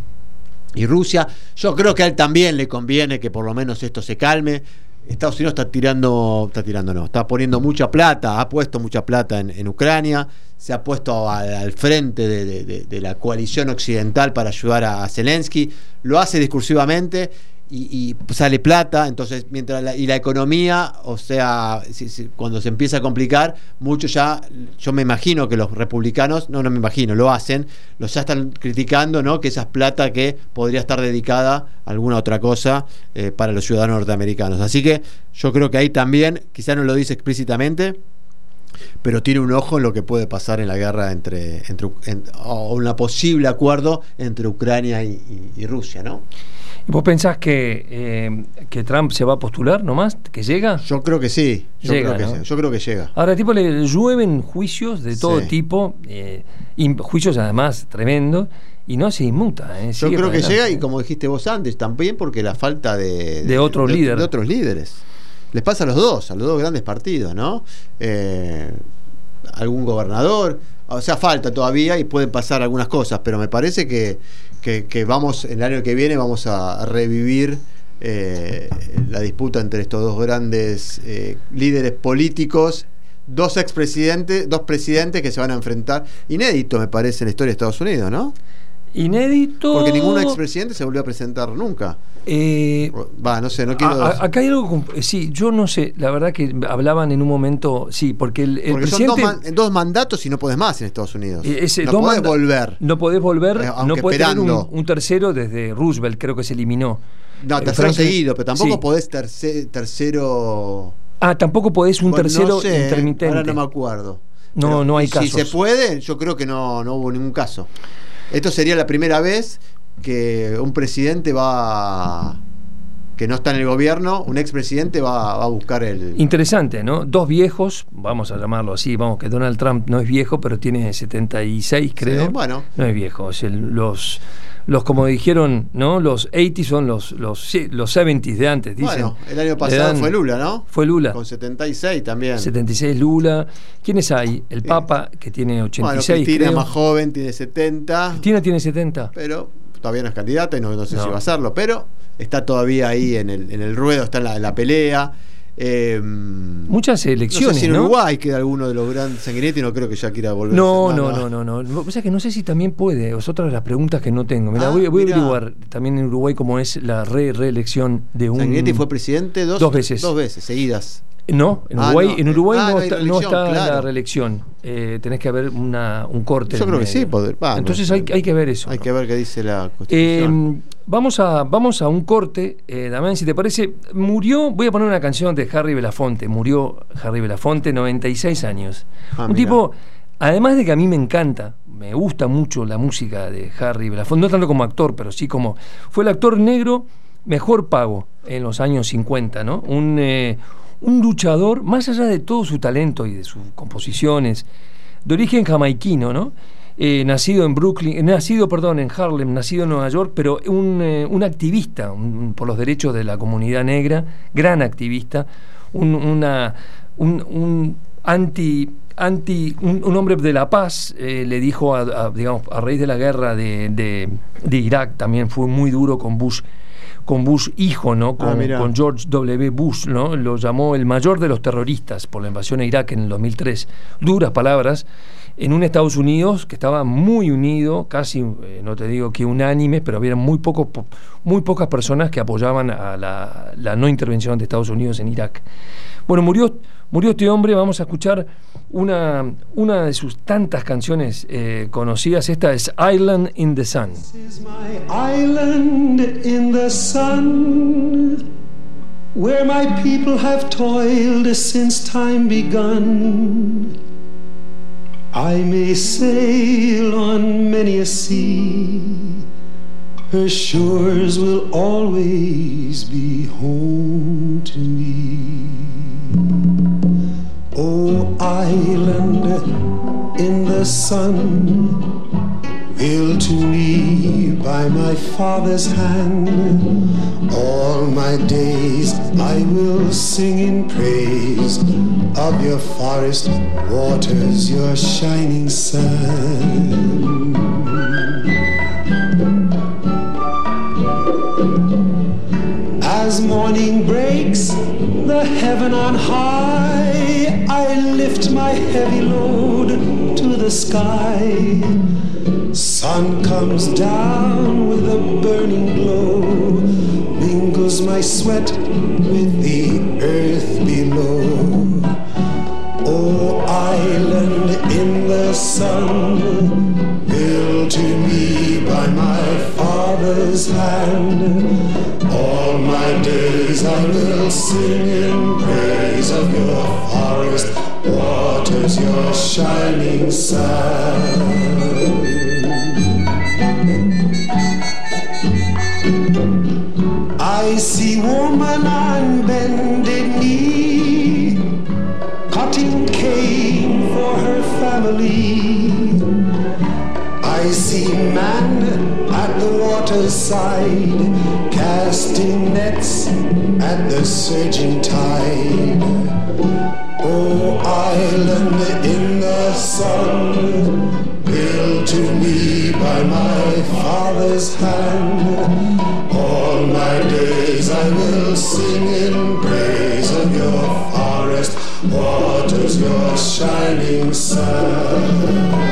[0.75, 1.27] y Rusia.
[1.57, 4.63] Yo creo que a él también le conviene que por lo menos esto se calme.
[5.09, 9.39] Estados Unidos está tirando, está tirando, no, está poniendo mucha plata, ha puesto mucha plata
[9.39, 15.71] en, Ucrania, se ha puesto al, frente de, la coalición occidental para ayudar a Zelensky,
[16.05, 17.31] lo hace discursivamente
[17.71, 22.61] y, y sale plata, entonces mientras la, y la economía, o sea, si- si- cuando
[22.61, 24.41] se empieza a complicar, mucho ya,
[24.79, 27.67] yo me imagino que los republicanos, no, no me imagino, lo hacen,
[27.99, 29.41] los ya están criticando, ¿no?
[29.41, 33.65] Que esa es plata que podría estar dedicada a alguna otra cosa eh, para los
[33.65, 34.61] ciudadanos norteamericanos.
[34.61, 37.99] Así que yo creo que ahí también, quizá no lo dice explícitamente,
[39.03, 42.25] pero tiene un ojo en lo que puede pasar en la guerra entre, entre en-
[42.45, 46.23] o una posible acuerdo entre Ucrania y Rusia, ¿no?
[46.87, 50.19] ¿Y vos pensás que, eh, que Trump se va a postular nomás?
[50.31, 50.77] ¿Que llega?
[50.77, 52.45] Yo creo que sí, yo, Llega, creo, que ¿no?
[52.45, 53.11] sí, yo creo que llega.
[53.15, 55.47] Ahora, tipo, le llueven juicios de todo Sí.
[55.49, 56.45] tipo, eh,
[56.99, 58.49] juicios además tremendos,
[58.87, 59.81] y no se inmuta.
[59.83, 60.49] eh, Yo creo que adelante.
[60.55, 64.19] llega y como dijiste vos antes, también porque la falta de, De otro líder.
[64.19, 64.95] de otros líderes.
[65.55, 67.65] Les pasa a los dos, a los dos grandes partidos, ¿no?
[67.99, 68.73] Eh,
[69.53, 74.19] algún gobernador, o sea, falta todavía y pueden pasar algunas cosas, pero me parece que,
[74.63, 77.59] que- vamos, el año que viene vamos a, a revivir
[78.01, 78.69] eh,
[79.11, 82.87] la disputa entre estos dos grandes eh, líderes políticos,
[83.27, 87.49] dos expresidentes, dos presidentes que se van a enfrentar, inédito me parece en la historia
[87.51, 88.35] de Estados Unidos, ¿no?
[88.95, 89.73] Inédito.
[89.75, 91.99] Porque ningún expresidente se volvió a presentar nunca.
[92.27, 92.91] Eh,
[93.25, 94.03] Va, no sé, no quiero.
[94.03, 94.83] a- acá hay algo.
[95.01, 95.93] Sí, yo no sé.
[95.99, 97.89] La verdad que hablaban en un momento.
[97.91, 99.47] Sí, porque el, el porque son dos, presidente.
[99.49, 101.45] man- dos mandatos y no podés más en Estados Unidos.
[101.45, 102.77] eh, ese no podés manda- volver.
[102.81, 103.57] No podés volver.
[103.59, 104.69] Eh, no aunque tener un, esperando.
[104.73, 106.99] un tercero desde Roosevelt, creo que se eliminó.
[107.47, 108.79] No, tercero seguido, pero tampoco sí.
[108.81, 110.95] podés terce- tercero.
[111.21, 113.27] Ah, tampoco podés un tercero no sé, intermitente.
[113.29, 114.21] Ahora no me acuerdo.
[114.55, 115.31] No, Pero no hay si casos.
[115.33, 117.67] se puede, yo creo que no, no hubo ningún caso.
[118.35, 119.61] Esto sería la primera vez
[120.03, 122.37] que un presidente va
[123.17, 126.15] que no está en el gobierno, un expresidente va, va a buscar el...
[126.19, 127.05] Interesante, ¿no?
[127.05, 130.93] Dos viejos, vamos a llamarlo así, vamos, que Donald Trump no es viejo, pero tiene
[130.93, 132.25] 76, creo.
[132.27, 132.65] Sí, bueno.
[132.77, 134.21] No es viejo, es el- los,
[134.67, 136.01] los, como dijeron, ¿no?
[136.01, 138.87] Los 80 son los, los, sí, los 70 de antes, dicen.
[139.03, 140.65] Bueno, el año pasado dan- fue Lula, ¿no?
[140.69, 141.13] Fue Lula.
[141.13, 142.39] Con 76 también.
[142.39, 143.47] 76 Lula.
[143.83, 144.43] ¿Quiénes hay?
[144.49, 146.61] El Papa, que tiene 86, bueno, Cristina es creo.
[146.61, 149.11] más joven, tiene 70, Cristina tiene 70.
[149.15, 149.51] pero
[149.81, 151.05] todavía no es candidata y no, no sé No.
[151.05, 151.87] si va a serlo, pero
[152.19, 155.13] está todavía ahí en el, en el ruedo, está en la, en la pelea.
[155.57, 157.83] Eh, Muchas no elecciones, sé si en ¿no?
[157.85, 160.95] Uruguay queda alguno de los grandes Sanguinetti, no creo que ya quiera volver No, a
[160.95, 161.81] no, no, no, no.
[161.81, 163.17] O sea que no sé si también puede.
[163.17, 164.51] Es otra de las preguntas que no tengo.
[164.51, 165.17] Mira, Ah, voy, voy a mirá.
[165.19, 168.39] averiguar también en Uruguay cómo es la re reelección de un.
[168.41, 170.01] Sanguinetti fue presidente dos, Dos veces.
[170.01, 171.05] Dos veces, seguidas.
[171.29, 173.75] No, en Ah, Uruguay, no, en Uruguay ah, no, está, no reelección, está claro.
[173.75, 174.43] la reelección.
[174.63, 176.59] Eh, tenés que haber una, un corte.
[176.59, 178.69] Yo creo que sí, poder- Entonces hay, hay que ver eso.
[178.71, 178.83] Hay ¿no?
[178.83, 180.63] que ver qué dice la Eh, Constitución.
[180.87, 183.73] vamos, a, vamos a un corte, eh, Damián, si te parece.
[183.95, 186.29] Murió, voy a poner una canción de Harry Belafonte.
[186.29, 188.87] Murió Harry Belafonte, 96 años.
[189.17, 189.37] Ah, un mirá.
[189.37, 189.71] tipo,
[190.19, 194.21] además de que a mí me encanta, me gusta mucho la música de Harry Belafonte,
[194.21, 195.57] no tanto como actor, pero sí como.
[195.91, 196.85] Fue el actor negro
[197.25, 199.61] mejor pago en los años 50, ¿no?
[199.67, 200.37] Un, eh,
[200.85, 204.45] un luchador, más allá de todo su talento y de sus composiciones,
[205.05, 206.33] de origen jamaiquino, ¿no?
[206.77, 210.81] Eh, nacido en Brooklyn, eh, nacido, perdón, en Harlem, nacido en Nueva York, pero un,
[210.83, 211.93] eh, un activista
[212.35, 215.27] por los derechos de la comunidad negra, gran activista,
[215.73, 215.95] un,
[216.99, 222.87] un, anti, anti un, hombre de la paz, le dijo, a, digamos, a raíz de
[222.87, 224.09] la guerra de-
[224.45, 226.43] de Irak, también fue muy duro con Bush
[227.05, 228.17] con Bush hijo, ¿no?
[228.21, 229.51] Ah, Con, George W.
[229.51, 230.17] Bush, ¿no?
[230.17, 233.69] Lo llamó el mayor de los terroristas por la invasión a Irak en el 2003.
[234.01, 234.87] Duras palabras.
[235.37, 239.81] En un Estados Unidos que estaba muy unido, casi, eh, no te digo que unánime,
[239.81, 240.87] pero había muy, poco, po-
[241.25, 245.43] muy pocas personas que apoyaban a la, la no intervención de Estados Unidos en Irak.
[246.07, 246.57] Bueno, murió,
[246.95, 248.25] murió este hombre, vamos a escuchar
[248.71, 249.25] una,
[249.85, 252.29] de sus tantas canciones eh, conocidas.
[252.29, 253.91] Esta es Island in the Sun.
[253.91, 258.31] This is my island in the sun,
[259.17, 263.77] where my people have toiled since time begun.
[265.13, 268.81] I may sail on many a sea,
[270.13, 275.54] her shores will always be home to me.
[278.45, 279.25] Island
[280.21, 281.81] in the sun,
[282.77, 286.29] Built to me by my father's hand.
[287.33, 291.59] All my days I will sing in praise
[292.19, 293.29] of your forest
[293.71, 295.95] waters, your shining sun.
[302.83, 306.74] As morning breaks, the heaven on high,
[308.35, 309.69] my heavy load
[310.17, 311.63] to the sky.
[312.53, 316.21] Sun comes down with a burning glow,
[317.21, 318.51] mingles my sweat
[319.13, 321.23] with the earth below.
[322.87, 329.25] Oh, island in the sun, built to me by my
[329.57, 331.23] father's hand.
[332.11, 335.14] All my days I will sing
[339.35, 341.03] shining sun.
[347.19, 351.37] I see woman on bended knee,
[352.31, 355.41] cutting cane for her family.
[357.25, 358.63] I see man
[359.11, 361.03] at the waterside,
[361.53, 363.09] casting nets
[363.61, 365.64] at the surging tide.
[373.09, 375.81] My father's hand.
[376.13, 380.63] All my days I will sing in praise of your
[380.93, 381.59] forest
[381.91, 385.64] waters, your shining sun.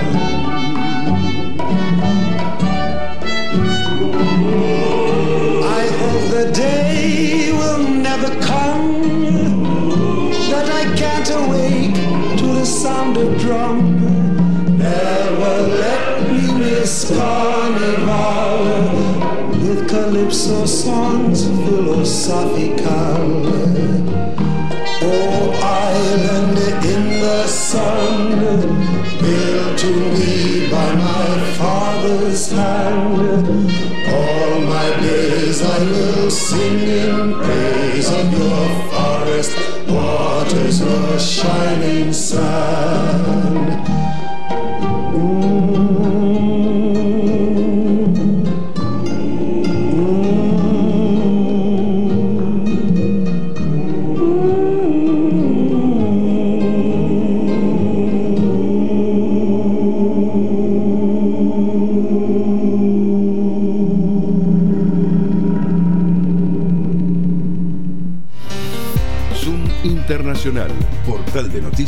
[21.64, 23.22] Philosophical.
[25.05, 28.31] Oh, island in the sun,
[29.20, 33.18] built to me by my Father's hand.
[34.16, 39.52] All my days I will sing in praise of your forest
[39.88, 42.71] waters, your shining sand.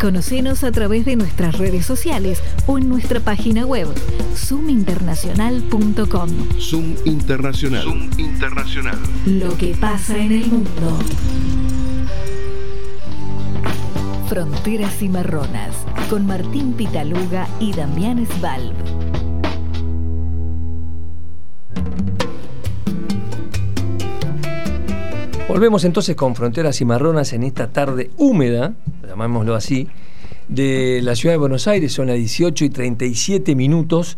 [0.00, 3.86] Conocenos a través de nuestras redes sociales o en nuestra página web
[4.34, 6.30] zoominternacional.com.
[6.58, 7.84] Zoom Internacional.
[7.84, 8.98] Zoom Internacional.
[9.26, 10.98] Lo que pasa en el mundo.
[14.28, 15.76] Fronteras Cimarronas
[16.10, 18.74] con Martín Pitaluga y Damián Svalb.
[25.46, 28.72] Volvemos entonces con Fronteras Cimarronas en esta tarde húmeda,
[29.06, 29.88] llamémoslo así,
[30.48, 31.92] de la ciudad de Buenos Aires.
[31.92, 34.16] Son las 18 y 37 minutos.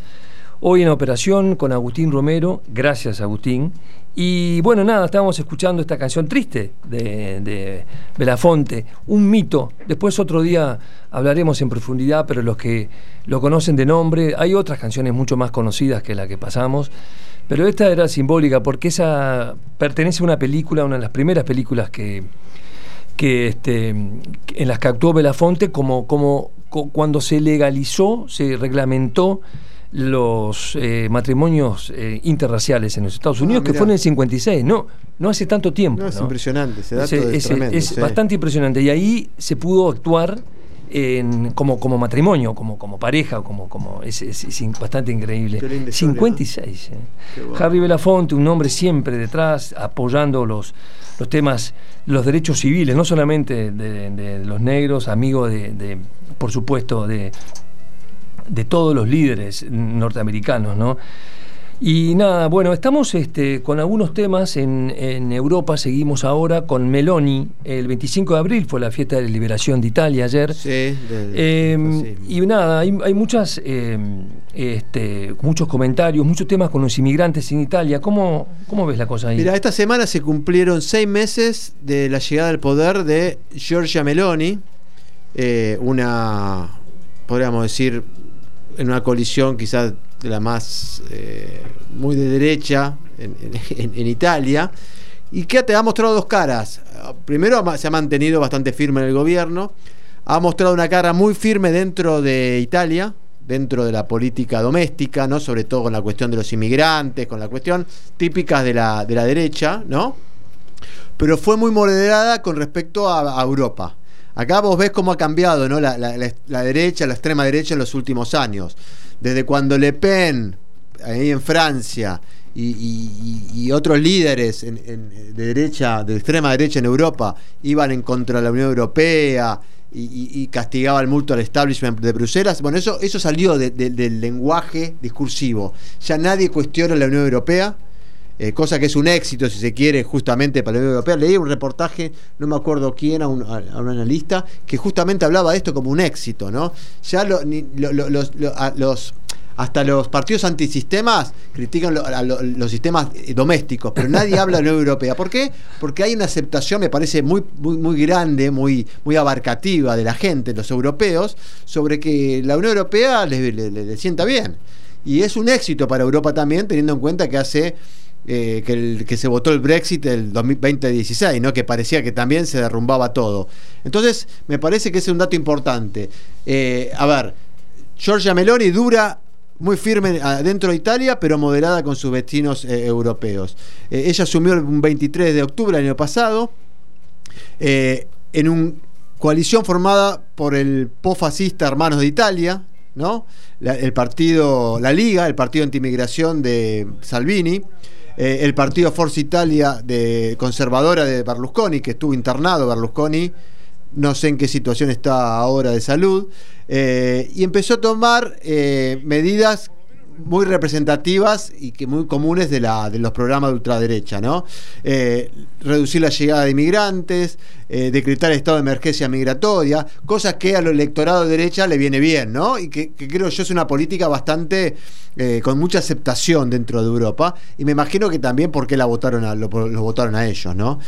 [0.61, 2.63] Hoy en operación con Agustín Romero.
[2.69, 3.73] Gracias, Agustín.
[4.15, 7.85] Y bueno, nada, estábamos escuchando esta canción triste de, de
[8.17, 9.73] Belafonte, un mito.
[9.89, 10.79] Después otro día
[11.11, 12.89] hablaremos en profundidad, pero los que
[13.27, 16.93] lo conocen de nombre, hay otras canciones mucho más conocidas que la que pasamos.
[17.49, 21.91] Pero esta era simbólica porque esa pertenece a una película, una de las primeras películas
[21.91, 22.25] que,
[23.17, 29.41] que este, en las que actuó Belafonte, como, como co- cuando se legalizó, se reglamentó
[29.93, 34.65] los eh, matrimonios eh, interraciales en los Estados Ah, Unidos, que fue en el 56,
[34.65, 36.03] no, no hace tanto tiempo.
[36.03, 36.23] No, es ¿no?
[36.23, 38.01] impresionante, ese dato Es- es, es, es sí.
[38.01, 38.83] bastante impresionante.
[38.83, 40.39] Y ahí se pudo actuar
[40.91, 45.59] en- como, como matrimonio, como, como pareja, como, como es, es- es in- bastante increíble.
[45.59, 46.91] Qué linda historia, 56.
[46.93, 46.97] eh.
[47.49, 47.65] Bueno.
[47.65, 50.75] Harry Belafonte, un hombre siempre detrás, apoyando los,
[51.19, 51.75] los temas,
[52.07, 55.99] los derechos civiles, no solamente de, de los negros, amigo de, de,
[56.39, 57.33] por supuesto, de,
[58.49, 60.97] de todos los líderes norteamericanos, ¿no?
[61.79, 67.49] Y nada, bueno, estamos este, con algunos temas en, en Europa, seguimos ahora con Meloni,
[67.65, 70.55] el 25 de abril fue la fiesta de liberación de Italia ayer.
[70.55, 73.99] Sí, del Eh, y nada, hay, hay muchas, eh,
[74.55, 78.01] este, muchos comentarios, muchos temas con los inmigrantes en Italia.
[78.01, 79.37] ¿Cómo, cómo ves la cosa ahí?
[79.37, 84.61] Mira, esta semana se cumplieron seis meses de la llegada al poder de Giorgia Meloni,
[85.35, 86.71] eh, una,
[87.27, 88.03] podríamos decir,
[88.79, 91.63] en una coalición quizás la más, eh,
[91.97, 93.37] muy de derecha en,
[93.95, 94.71] en- Italia,
[95.31, 96.81] y que te ha mostrado dos caras.
[97.25, 99.73] Primero se ha mantenido bastante firme en el gobierno,
[100.25, 103.15] ha mostrado una cara muy firme dentro de Italia,
[103.47, 105.39] dentro de la política doméstica, ¿no?
[105.39, 109.15] Sobre todo con la cuestión de los inmigrantes, con la cuestión típicas de la, de
[109.15, 110.17] la derecha, ¿no?
[111.17, 113.95] Pero fue muy moderada con respecto a Europa.
[114.37, 115.81] Acá vos ves cómo ha cambiado ¿no?
[115.81, 118.77] la, la- la- derecha, la extrema derecha en los últimos años.
[119.21, 120.57] Desde cuando Le Pen,
[121.03, 122.21] ahí en Francia,
[122.55, 124.77] y, otros líderes en-
[125.35, 129.61] de derecha, de extrema derecha en Europa, iban en contra de la Unión Europea
[129.93, 132.61] y, y- y castigaban mucho al establishment de Bruselas.
[132.63, 135.73] Bueno, eso, eso salió de- de- del lenguaje discursivo.
[136.05, 137.75] Ya nadie cuestiona la Unión Europea.
[138.39, 141.17] Eh, cosa que es un éxito, si se quiere, justamente para la Unión Europea.
[141.17, 145.53] Leí un reportaje, no me acuerdo quién, a un, a un analista, que justamente hablaba
[145.53, 146.73] de esto como un éxito, ¿no?
[147.11, 149.15] Ya lo- ni- lo- lo- los, lo- a- los-
[149.59, 154.59] hasta los partidos antisistemas critican lo- a lo- los sistemas eh, domésticos, pero nadie habla
[154.59, 155.15] de la Unión Europea.
[155.17, 155.51] ¿Por qué?
[155.81, 160.13] Porque hay una aceptación, me parece, muy, muy, muy grande, muy, muy abarcativa de la
[160.13, 164.57] gente, los europeos, sobre que la Unión Europea les le- le- le sienta bien.
[165.07, 167.77] Y es un éxito para Europa también, teniendo en cuenta que hace
[168.27, 171.53] eh, que, el- que se votó el Brexit el 2016, ¿no?
[171.53, 173.49] que parecía que también se derrumbaba todo.
[173.85, 176.11] Entonces, me parece que ese es un dato importante.
[176.45, 177.35] Eh, a ver,
[177.97, 179.19] Giorgia Meloni dura
[179.59, 183.57] muy firme dentro de Italia, pero moderada con sus vecinos eh, europeos.
[183.91, 186.51] Ella asumió el 23 de octubre del año pasado
[187.59, 188.73] en una
[189.19, 192.63] coalición formada por el po-fascista Hermanos de Italia,
[192.95, 193.27] ¿no?
[193.61, 197.63] El partido, la Liga, el partido antimigración de Salvini,
[198.17, 203.33] eh, el partido Forza Italia de conservadora de Berlusconi, que estuvo internado Berlusconi,
[203.95, 206.29] no sé en qué situación está ahora de salud,
[206.69, 209.71] eh, y empezó a tomar eh, medidas
[210.25, 214.45] muy representativas y que muy comunes de, la, de los programas de ultraderecha, ¿no?
[214.85, 217.39] Eh, reducir la llegada de inmigrantes,
[217.69, 222.33] eh, decretar estado de emergencia migratoria, cosas que al electorado de derecha le viene bien,
[222.33, 222.59] ¿no?
[222.59, 224.77] Y que, creo yo es una política bastante
[225.17, 227.35] eh, con mucha aceptación dentro de Europa.
[227.59, 230.79] Y me imagino que también porque la votaron a, lo, lo votaron a ellos, ¿no?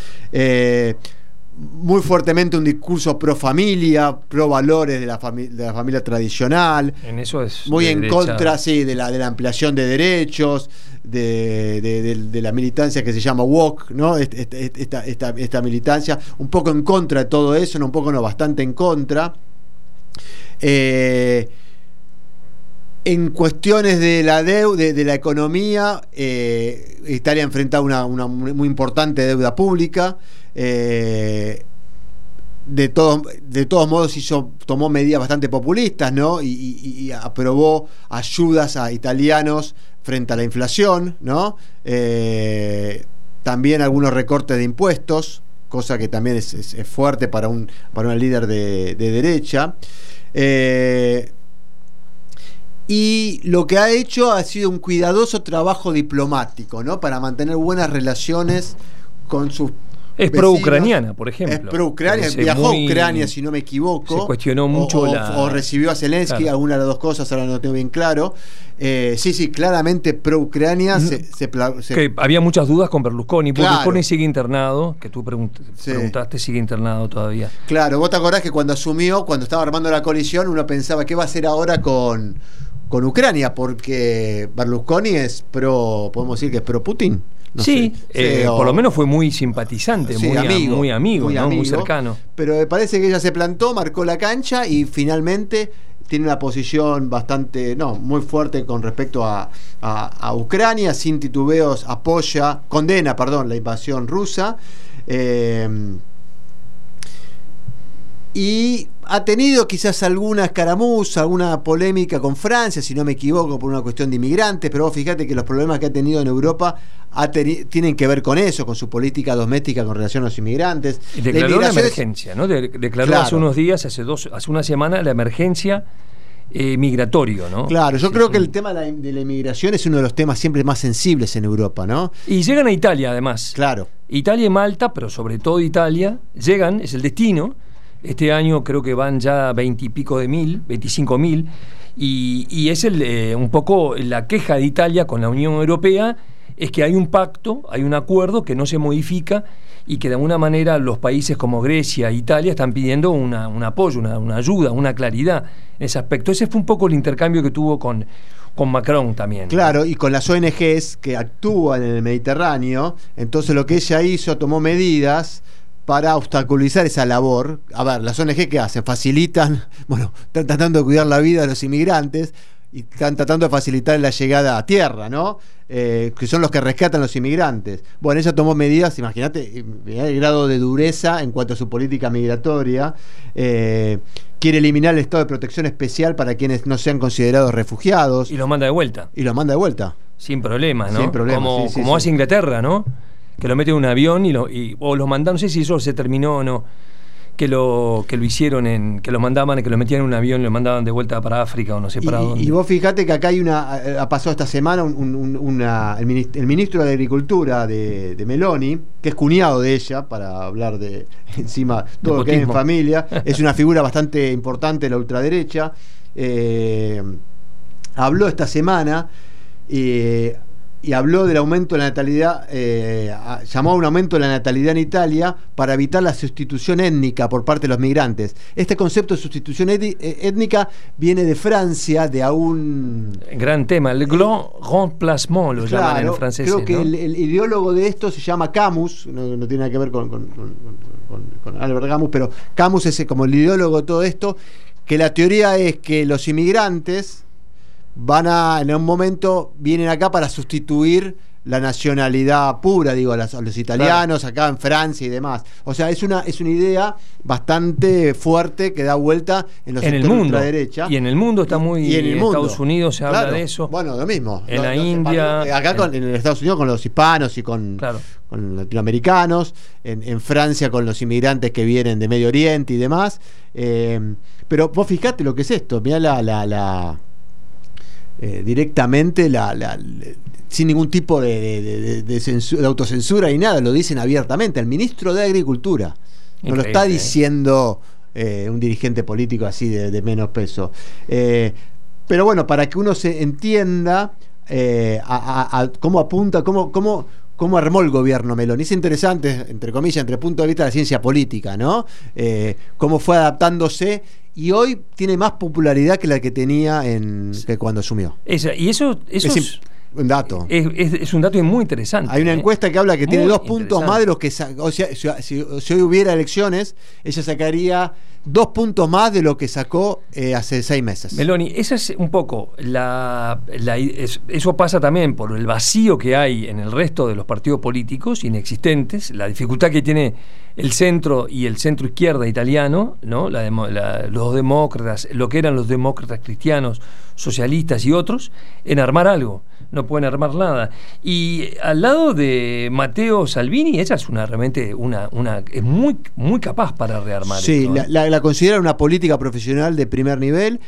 [1.61, 6.95] Muy fuertemente un discurso pro familia, pro valores de la, de la familia tradicional.
[7.05, 7.67] En eso es.
[7.67, 8.17] Muy de en derecha.
[8.17, 10.71] contra, sí, de la, de la ampliación de derechos,
[11.03, 14.17] de, de- la militancia que se llama WOC, ¿no?
[14.17, 18.13] Este- Esta, esta- esta militancia, un poco en contra de todo eso, no un poco,
[18.13, 19.35] no, bastante en contra.
[20.61, 21.49] Eh,
[23.05, 29.55] en cuestiones de la deuda, de, la economía, eh, Italia enfrenta una, muy importante deuda
[29.55, 30.19] pública.
[30.55, 31.65] eh,
[32.69, 36.43] de todos, de todos modos hizo, tomó medidas bastante populistas, ¿no?
[36.43, 41.57] Y, aprobó ayudas a italianos frente a la inflación, ¿no?
[41.85, 43.07] Eh,
[43.43, 48.47] también algunos recortes de impuestos, cosa que también es, fuerte para un, para un líder
[48.47, 49.75] de, de derecha.
[52.89, 57.01] Y lo que ha hecho ha sido un cuidadoso trabajo diplomático, ¿no?
[57.01, 58.77] Para mantener buenas relaciones
[59.29, 59.73] con sus
[60.17, 61.55] Es pro-ucraniana, por ejemplo.
[61.55, 64.21] Es pro-Ucrania, viajó muy- a Ucrania, si no me equivoco.
[64.23, 66.51] se cuestionó mucho o, la- o recibió a Zelensky, Claro.
[66.57, 68.35] alguna de las dos cosas, ahora no lo tengo bien claro.
[68.81, 71.49] Eh, sí, sí, claramente pro-Ucrania se, se
[71.83, 73.53] se- Que había muchas dudas con Berlusconi.
[73.53, 73.71] Claro.
[73.71, 75.91] Berlusconi sigue internado, que tú pregunt- Sí.
[75.91, 77.51] preguntaste, sigue internado todavía.
[77.69, 81.15] Claro, vos te acordás que cuando asumió, cuando estaba armando la coalición, uno pensaba qué
[81.15, 82.37] va a hacer ahora con,
[82.89, 87.23] con Ucrania, porque Berlusconi es pro, podemos decir que es pro Putin.
[87.55, 88.43] No sí, sé.
[88.43, 91.47] eh, o- por lo menos fue muy simpatizante, Sí, muy, amigo, muy amigo, muy ¿no?
[91.47, 91.77] muy amigo.
[91.77, 92.17] cercano.
[92.35, 95.73] Pero me parece que ella se plantó, marcó la cancha y finalmente
[96.07, 99.51] tiene una posición bastante, no, muy fuerte con respecto a,
[99.83, 104.57] a- a Ucrania, sin titubeos apoya, condena, perdón, la invasión rusa.
[105.07, 105.69] eh,
[108.35, 113.71] y ha tenido quizás alguna escaramuza, alguna polémica con Francia, si no me equivoco, por
[113.71, 116.75] una cuestión de inmigrantes, pero vos fíjate que los problemas que ha tenido en Europa
[117.13, 120.37] ha teni- tienen que ver con eso, con su política doméstica con relación a los
[120.39, 121.01] inmigrantes.
[121.17, 122.47] Y La declaró la emergencia, ¿no?
[122.47, 123.23] De- declaró Claro.
[123.25, 125.85] hace unos días, hace dos, hace una semana, la emergencia
[126.51, 127.67] eh, migratorio, ¿no?
[127.67, 128.33] Claro, yo Sí, creo sí.
[128.33, 130.79] que el tema de la, de la inmigración es uno de los temas siempre más
[130.79, 132.11] sensibles en Europa, ¿no?
[132.27, 133.53] Y llegan a Italia, además.
[133.55, 133.87] Claro.
[134.09, 137.55] Italia y Malta, pero sobre todo Italia, llegan, es el destino.
[138.03, 141.47] Este año creo que van ya veintipico de mil, veinticinco mil,
[141.97, 146.17] y, es eh, un poco la queja de Italia con la Unión Europea,
[146.57, 149.45] es que hay un pacto, hay un acuerdo que no se modifica
[149.87, 153.65] y que de alguna manera los países como Grecia e Italia están pidiendo una- un
[153.65, 155.45] apoyo, una, una ayuda, una claridad
[155.79, 156.31] en ese aspecto.
[156.31, 158.05] Ese fue un poco el intercambio que tuvo con,
[158.55, 159.49] con Macron también.
[159.49, 164.37] Claro, y con las ONGs que actúan en el Mediterráneo, entonces lo que ella hizo,
[164.37, 165.43] tomó medidas
[165.89, 167.61] para obstaculizar esa labor.
[167.73, 171.47] A ver, las ONG que hacen, facilitan, bueno, están tratando de cuidar la vida de
[171.47, 172.35] los inmigrantes
[172.71, 175.39] y están tratando de facilitar la llegada a tierra, ¿no?
[175.71, 177.85] Eh, que son los que rescatan los inmigrantes.
[178.01, 182.11] Bueno, ella tomó medidas, imagínate, mirá el grado de dureza en cuanto a su política
[182.11, 182.95] migratoria.
[183.35, 183.97] Eh,
[184.39, 188.47] quiere eliminar el estado de protección especial para quienes no sean considerados refugiados Y los
[188.47, 189.09] manda de vuelta.
[189.15, 189.95] y los manda de vuelta.
[190.19, 191.01] Sin problemas, ¿no?
[191.01, 191.97] Sin problemas, Como, sí, sí, como sí.
[192.03, 192.85] hace Inglaterra, ¿no?
[193.41, 195.61] Que lo mete en un avión y, lo, y o los mandan, no sé si
[195.61, 196.65] eso se terminó o no,
[197.37, 200.41] que lo, que lo hicieron en, que lo mandaban, que lo metían en un avión
[200.41, 202.43] y lo mandaban de vuelta para África o no sé Y, para dónde.
[202.43, 205.37] y vos fijate que acá hay una, eh, ha pasado esta semana un- un- un-
[205.37, 210.09] una, el, minis- el ministro de Agricultura de, de Meloni, que es cuñado de ella,
[210.09, 214.87] para hablar de encima todo lo que hay en familia, es una figura bastante importante
[214.87, 215.73] de la ultraderecha.
[216.17, 217.01] eh,
[217.95, 219.09] habló esta semana
[219.69, 220.37] eh,
[220.81, 224.29] y habló del aumento de la natalidad, eh, a- llamó a un aumento de la
[224.29, 228.37] natalidad en Italia para evitar la sustitución étnica por parte de los migrantes.
[228.55, 233.11] Este concepto de sustitución eh, étnica viene de Francia, de un...
[233.33, 236.47] Gran tema, el grand remplacement lo llaman en francés.
[236.47, 236.81] creo que ¿no?
[236.83, 240.09] el, el ideólogo de esto se llama Camus, no, no tiene nada que ver con,
[240.09, 240.55] con- con-
[241.09, 244.37] con- con Albert Camus, pero Camus es como el ideólogo de todo esto,
[244.85, 247.25] que la teoría es que los inmigrantes
[248.01, 253.35] van a, en un momento, vienen acá para sustituir la nacionalidad pura, digo, a, las-
[253.35, 255.43] a los italianos, acá en Francia y demás.
[255.65, 256.95] O sea, es una, es una idea
[257.25, 260.25] bastante fuerte que da vuelta en los en el mundo.
[260.25, 260.87] ultraderecha.
[260.91, 261.87] Y en el mundo está muy.
[261.87, 262.39] Y en el mundo.
[262.39, 263.67] Estados Unidos se habla de eso.
[263.69, 264.43] Bueno, lo mismo.
[264.47, 265.13] En la los India,
[265.45, 268.01] hispanos- Acá en- con- en, Estados Unidos con los hispanos y con, Claro.
[268.29, 269.55] con latinoamericanos.
[269.85, 273.21] En, en Francia con los inmigrantes que vienen de Medio Oriente y demás.
[273.55, 273.99] Eh,
[274.49, 275.81] pero vos fijate lo que es esto.
[275.81, 276.23] Mirá la.
[276.23, 276.99] la, la-
[278.21, 279.79] eh, directamente la, la-
[280.49, 284.61] sin ningún tipo de, de- de- de censu- de autocensura y nada, lo dicen abiertamente.
[284.61, 285.95] El ministro de Agricultura.
[286.43, 286.89] No lo está ¿eh?
[286.89, 287.81] diciendo
[288.15, 290.73] eh, un dirigente político así de, de menos peso.
[291.09, 291.53] Eh,
[292.07, 294.13] pero bueno, para que uno se entienda
[295.05, 297.07] a, a- a cómo apunta, cómo, cómo,
[297.39, 298.65] cómo armó el gobierno Meloni.
[298.65, 301.87] Es interesante, entre comillas, entre el punto de vista de la ciencia política, ¿no?
[302.17, 304.03] Eh, cómo fue adaptándose
[304.35, 308.17] y hoy tiene más popularidad que la que tenía en, que cuando asumió.
[308.27, 309.61] Esa- y eso, eso Es
[309.95, 310.47] un dato.
[310.49, 312.11] es- es- es un dato muy interesante.
[312.13, 312.39] Hay una ¿eh?
[312.39, 314.29] encuesta que habla que tiene dos puntos más de los que...
[314.59, 314.89] O sea,
[315.23, 316.75] si, hoy hubiera elecciones,
[317.05, 317.93] ella sacaría
[318.25, 321.15] dos puntos más de lo que sacó eh, hace seis meses.
[321.15, 326.15] Meloni, esa es un poco la, la- es- eso pasa también por el vacío que
[326.17, 330.15] hay en el resto de los partidos políticos inexistentes, la dificultad que tiene
[330.57, 333.31] el centro y el centro izquierda italiano, ¿no?
[333.31, 333.49] La-
[334.11, 336.83] los demócratas, lo que eran los demócratas cristianos,
[337.15, 338.31] socialistas y otros,
[338.65, 339.43] en armar algo.
[339.71, 340.71] No pueden armar nada.
[341.03, 346.41] Y al lado de Matteo Salvini, ella es una realmente una, una es muy muy
[346.41, 347.41] capaz para rearmar.
[347.41, 347.87] Sí, esto, la, ¿eh?
[347.89, 350.61] la- la considera una política profesional de primer nivel.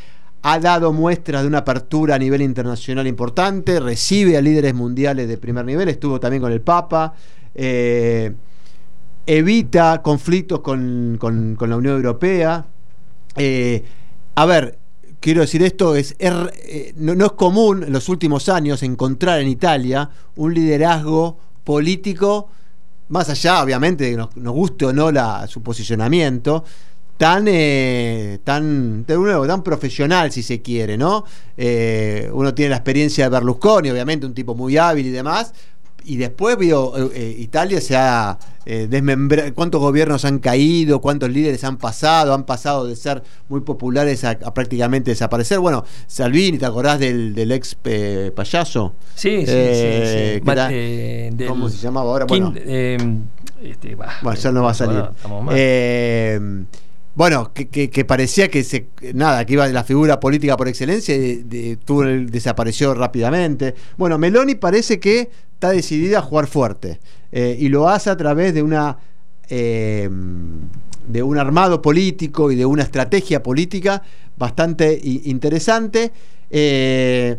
[0.43, 5.37] Ha dado muestras de una apertura a nivel internacional importante, recibe a líderes mundiales de
[5.37, 7.13] primer nivel, estuvo también con el Papa,
[7.53, 8.33] eh,
[9.25, 12.65] evita conflictos con, con- con la Unión Europea.
[13.37, 13.83] Eh,
[14.35, 14.77] a ver,
[15.21, 16.33] quiero decir esto, es, es,
[16.65, 22.49] eh, no, es común en los últimos años encontrar en Italia un liderazgo político,
[23.07, 26.65] más allá obviamente de que nos, nos guste o no la, su posicionamiento,
[27.17, 31.23] tan, eh, tan, de nuevo, tan profesional si se quiere, ¿no?
[31.55, 35.53] Eh, uno tiene la experiencia de Berlusconi, obviamente, un tipo muy hábil y demás,
[36.03, 41.63] y después vio, eh, Italia se ha eh, desmembrado, cuántos gobiernos han caído, cuántos líderes
[41.63, 45.59] han pasado, han pasado de ser muy populares a, a prácticamente desaparecer.
[45.59, 48.93] Bueno, Salvini, ¿te acordás del, del ex eh, payaso?
[49.15, 50.41] Sí, sí, sí,
[51.47, 52.25] ¿Cómo se llamaba ahora?
[52.25, 52.53] Bueno.
[52.55, 54.95] este, bah, Bueno, ya no va a salir.
[54.95, 55.55] bueno, estamos mal.
[57.15, 61.77] Bueno, que, parecía que se nada, que iba de la figura política por excelencia de-
[62.29, 63.75] desapareció rápidamente.
[63.97, 66.99] Bueno, Meloni parece que está decidida a jugar fuerte
[67.31, 68.97] eh, y lo hace a través de una
[69.49, 70.09] eh,
[71.07, 74.01] de un armado político y de una estrategia política
[74.37, 76.11] bastante interesante.
[76.49, 77.37] eh,